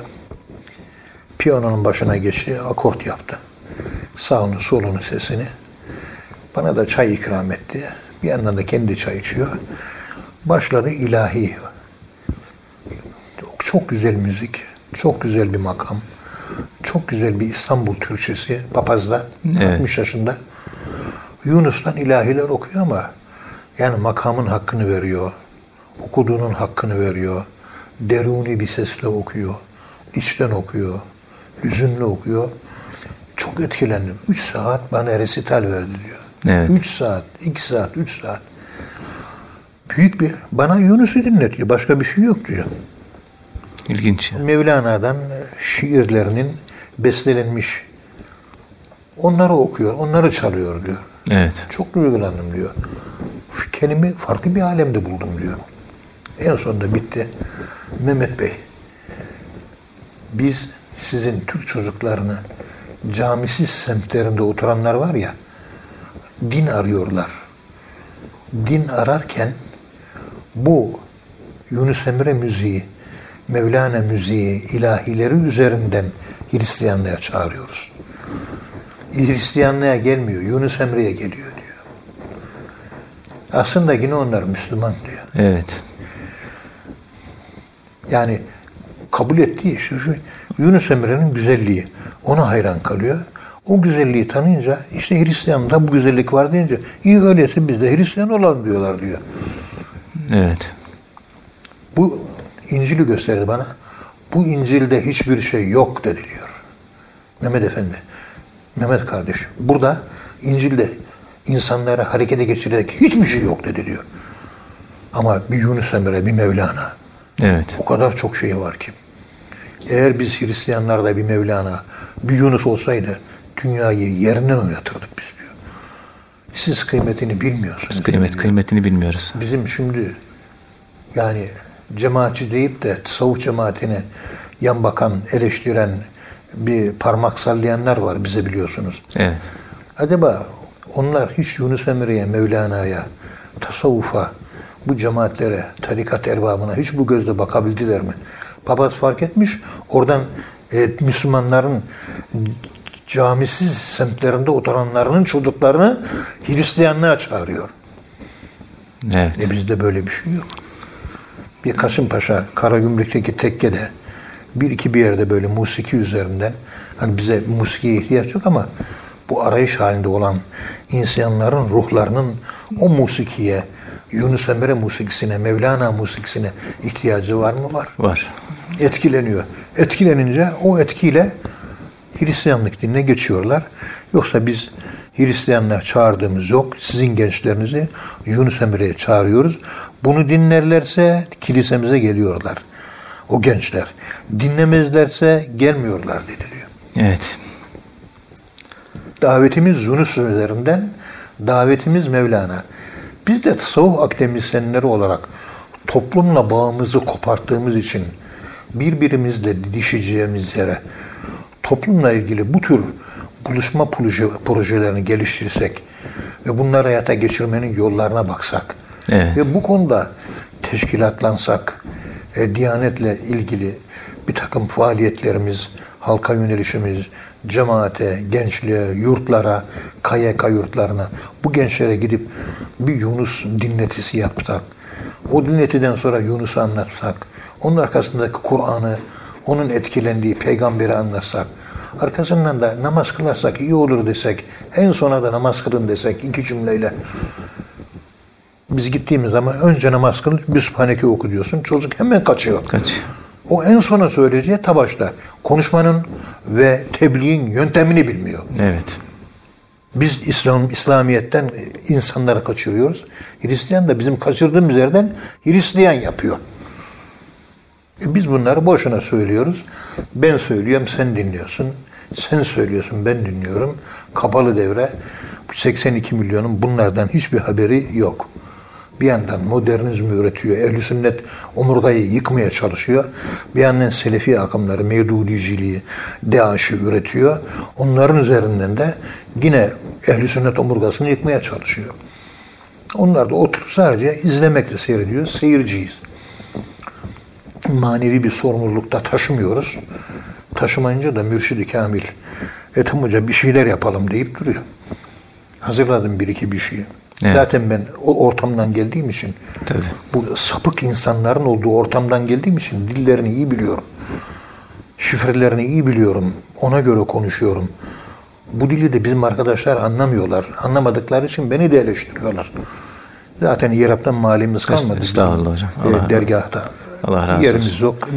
[1.39, 3.39] Piyanonun başına geçti, akort yaptı.
[4.15, 5.45] Sağını solunu sesini.
[6.55, 7.89] Bana da çay ikram etti.
[8.23, 9.57] Bir yandan da kendi çay içiyor.
[10.45, 11.55] Başladı ilahi.
[13.71, 14.61] Çok güzel müzik,
[14.93, 15.97] çok güzel bir makam.
[16.83, 19.73] Çok güzel bir İstanbul Türkçesi papazda, Evet.
[19.73, 20.37] 60 yaşında.
[21.45, 23.11] Yunus'tan ilahiler okuyor ama
[23.77, 25.31] yani makamın hakkını veriyor.
[26.01, 27.45] Okuduğunun hakkını veriyor.
[27.99, 29.55] Deruni bir sesle okuyor.
[30.15, 30.99] içten okuyor.
[31.63, 32.49] Hüzünlü okuyor.
[33.35, 34.15] Çok etkilendim.
[34.29, 36.57] 3 saat bana resital verdi diyor.
[36.57, 36.69] Evet.
[36.69, 38.41] 3 saat, 2 saat, 3 saat.
[39.89, 41.69] Büyük bir, bana Yunus'u dinletiyor.
[41.69, 42.65] Başka bir şey yok diyor.
[43.89, 44.31] İlginç.
[44.31, 45.17] Mevlana'dan
[45.59, 46.51] şiirlerinin
[46.99, 47.83] bestelenmiş.
[49.17, 50.97] Onları okuyor, onları çalıyor diyor.
[51.31, 51.53] Evet.
[51.69, 52.69] Çok duygulandım diyor.
[53.71, 55.57] Kendimi farklı bir alemde buldum diyor.
[56.39, 57.27] En sonunda bitti.
[57.99, 58.51] Mehmet Bey,
[60.33, 62.37] biz sizin Türk çocuklarını
[63.13, 65.33] camisiz semtlerinde oturanlar var ya,
[66.51, 67.31] din arıyorlar.
[68.67, 69.53] Din ararken
[70.55, 70.99] bu
[71.71, 72.85] Yunus Emre müziği,
[73.47, 76.05] Mevlana müziği, ilahileri üzerinden
[76.51, 77.91] Hristiyanlığa çağırıyoruz.
[79.13, 81.77] Hristiyanlığa gelmiyor, Yunus Emre'ye geliyor diyor.
[83.53, 85.47] Aslında yine onlar Müslüman diyor.
[85.47, 85.83] Evet.
[88.11, 88.41] Yani
[89.11, 90.15] kabul ettiği şu, şu
[90.57, 91.87] Yunus Emre'nin güzelliği.
[92.23, 93.19] Ona hayran kalıyor.
[93.65, 98.65] O güzelliği tanıyınca işte Hristiyan'da bu güzellik var deyince iyi öyleyse biz de Hristiyan olalım
[98.65, 99.17] diyorlar diyor.
[100.33, 100.71] Evet.
[101.97, 102.19] Bu
[102.71, 103.67] İncil'i gösterdi bana.
[104.33, 106.49] Bu İncil'de hiçbir şey yok dedi diyor.
[107.41, 107.95] Mehmet Efendi.
[108.75, 109.47] Mehmet kardeş.
[109.59, 110.01] Burada
[110.41, 110.89] İncil'de
[111.47, 114.03] insanları harekete geçirecek hiçbir şey yok dedi diyor.
[115.13, 116.93] Ama bir Yunus Emre, bir Mevlana.
[117.41, 117.65] Evet.
[117.77, 118.91] O kadar çok şey var ki.
[119.89, 121.83] Eğer biz Hristiyanlarda bir Mevlana,
[122.23, 123.19] bir Yunus olsaydı
[123.63, 125.51] dünyayı yerinden oynatırdık biz diyor.
[126.53, 128.03] Siz kıymetini bilmiyorsunuz.
[128.03, 128.41] Kıymet diyor.
[128.41, 129.33] kıymetini bilmiyoruz.
[129.41, 130.15] Bizim şimdi
[131.15, 131.49] yani
[131.95, 134.03] cemaatçi deyip de tasavvuf cemaatine
[134.61, 135.89] yan bakan, eleştiren
[136.53, 139.01] bir parmak sallayanlar var bize biliyorsunuz.
[139.15, 139.37] Evet.
[139.97, 140.45] Acaba
[140.95, 143.05] onlar hiç Yunus Emre'ye, Mevlana'ya,
[143.59, 144.31] tasavvufa,
[144.85, 148.13] bu cemaatlere, tarikat erbabına hiç bu gözle bakabildiler mi?
[148.65, 150.21] Papaz fark etmiş, oradan
[150.73, 151.83] e, Müslümanların
[153.07, 156.01] camisiz semtlerinde oturanlarının çocuklarını
[156.47, 157.69] Hristiyanlığa çağırıyor.
[159.13, 159.39] Evet.
[159.39, 160.47] E bizde böyle bir şey yok.
[161.65, 163.89] Bir Kasımpaşa, Karagümrük'teki tekkede
[164.55, 166.53] bir iki bir yerde böyle musiki üzerinden
[166.97, 168.69] hani bize musikiye ihtiyaç yok ama
[169.29, 170.35] bu arayış halinde olan
[170.91, 172.35] insanların ruhlarının
[172.79, 173.63] o musikiye,
[174.11, 176.51] Yunus Emre musikisine, Mevlana musikisine
[176.83, 177.73] ihtiyacı var mı?
[177.73, 177.87] Var.
[177.99, 178.33] Var.
[178.79, 179.43] Etkileniyor.
[179.77, 181.33] Etkilenince o etkiyle
[182.19, 183.63] Hristiyanlık dinine geçiyorlar.
[184.13, 184.69] Yoksa biz
[185.17, 186.73] Hristiyanlığa çağırdığımız yok.
[186.79, 187.89] Sizin gençlerinizi
[188.25, 189.57] Yunus Emre'ye çağırıyoruz.
[190.03, 192.57] Bunu dinlerlerse kilisemize geliyorlar.
[193.29, 193.85] O gençler.
[194.39, 196.67] Dinlemezlerse gelmiyorlar deniliyor.
[196.95, 197.37] Evet.
[199.21, 200.89] Davetimiz Yunus üzerinden,
[201.47, 202.63] davetimiz Mevlana.
[203.27, 205.19] Biz de tasavvuf akademisyenleri olarak
[205.87, 208.03] toplumla bağımızı koparttığımız için
[208.73, 210.81] birbirimizle didişeceğimiz yere
[211.63, 212.81] toplumla ilgili bu tür
[213.49, 215.83] buluşma proje, projelerini geliştirsek
[216.47, 218.75] ve bunları hayata geçirmenin yollarına baksak
[219.09, 219.37] Evet.
[219.37, 220.11] ve bu konuda
[220.61, 221.85] teşkilatlansak,
[222.35, 223.77] e, Diyanetle ilgili
[224.27, 225.69] bir takım faaliyetlerimiz,
[225.99, 227.09] halka yönelişimiz,
[227.47, 229.65] cemaate, gençliğe, yurtlara,
[230.03, 231.09] KYK yurtlarına,
[231.43, 232.27] bu gençlere gidip
[232.79, 234.61] bir Yunus dinletisi yapsak,
[235.31, 237.15] o dinletiden sonra Yunus'u anlatsak,
[237.61, 238.99] onun arkasındaki Kur'an'ı,
[239.45, 241.47] onun etkilendiği peygamberi anlatsak,
[241.99, 246.93] arkasından da namaz kılarsak iyi olur desek, en sona da namaz kılın desek iki cümleyle
[248.71, 251.61] biz gittiğimiz zaman önce namaz kıl, bir sübhaneke oku diyorsun.
[251.63, 252.65] Çocuk hemen kaçıyor.
[252.67, 253.01] Kaç.
[253.49, 255.13] O en sona söyleyeceği ta başta.
[255.43, 256.05] Konuşmanın
[256.47, 258.43] ve tebliğin yöntemini bilmiyor.
[258.61, 258.99] Evet.
[259.95, 261.49] Biz İslam İslamiyet'ten
[261.87, 263.05] insanları kaçırıyoruz.
[263.41, 266.37] Hristiyan da bizim kaçırdığımız yerden Hristiyan yapıyor.
[268.01, 269.63] E biz bunları boşuna söylüyoruz.
[270.15, 271.67] Ben söylüyorum, sen dinliyorsun.
[272.15, 273.77] Sen söylüyorsun, ben dinliyorum.
[274.13, 274.89] Kapalı devre.
[275.49, 278.29] Bu 82 milyonun bunlardan hiçbir haberi yok.
[279.01, 280.57] Bir yandan modernizmi üretiyor.
[280.57, 281.19] Ehl-i sünnet
[281.55, 283.05] omurgayı yıkmaya çalışıyor.
[283.55, 285.81] Bir yandan Selefi akımları, Mevdudiciliği,
[286.31, 287.37] DAEŞ'i üretiyor.
[287.77, 288.95] Onların üzerinden de
[289.43, 289.69] yine
[290.07, 291.93] ehl-i sünnet omurgasını yıkmaya çalışıyor.
[292.97, 295.25] Onlar da oturup sadece izlemekle seyrediyor.
[295.25, 296.01] Seyirciyiz
[297.69, 299.79] manevi bir sorumlulukta taşımıyoruz.
[300.55, 302.01] Taşımayınca da mürşidi kamil
[302.75, 304.61] Ethem Hoca bir şeyler yapalım deyip duruyor.
[305.59, 306.85] Hazırladım bir iki bir şeyi.
[307.23, 307.35] Evet.
[307.35, 309.33] Zaten ben o ortamdan geldiğim için
[309.65, 309.83] Tabii.
[310.13, 313.83] bu sapık insanların olduğu ortamdan geldiğim için dillerini iyi biliyorum.
[314.97, 316.33] Şifrelerini iyi biliyorum.
[316.61, 317.69] Ona göre konuşuyorum.
[318.53, 320.45] Bu dili de bizim arkadaşlar anlamıyorlar.
[320.57, 322.51] Anlamadıkları için beni de eleştiriyorlar.
[323.41, 324.99] Zaten İrab'dan malimiz kalmadı.
[325.01, 325.69] Estağfurullah hocam.
[325.83, 326.69] Allah- dergahta.
[327.03, 327.85] Allah razı Yerimiz olsun.
[327.85, 328.09] yok.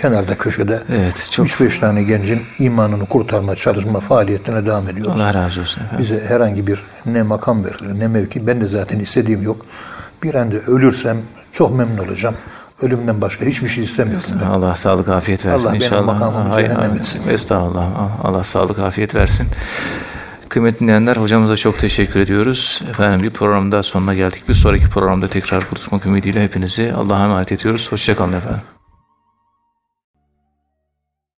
[0.00, 5.12] Kenarda köşede Evet, çok- 3-5 tane gencin imanını kurtarma çalışma faaliyetine devam ediyoruz.
[5.20, 5.98] Allah razı olsun efendim.
[5.98, 8.46] Bize herhangi bir ne makam verilir ne mevki.
[8.46, 9.66] Ben de zaten istediğim yok.
[10.22, 11.16] Bir anda ölürsem
[11.52, 12.34] çok memnun olacağım.
[12.82, 14.24] Ölümden başka hiçbir şey istemiyorum.
[14.40, 14.46] ben.
[14.46, 16.04] Allah sağlık afiyet versin Allah benim inşallah.
[16.06, 17.20] makamımı Ay- cehennem ay- etsin.
[17.28, 17.88] Estağfurullah.
[18.24, 19.46] Allah sağlık afiyet versin.
[20.52, 22.82] Kıymetli dinleyenler hocamıza çok teşekkür ediyoruz.
[22.90, 24.48] Efendim bir programda sonuna geldik.
[24.48, 27.92] Bir sonraki programda tekrar buluşmak ümidiyle hepinizi Allah'a emanet ediyoruz.
[27.92, 28.60] Hoşçakalın efendim.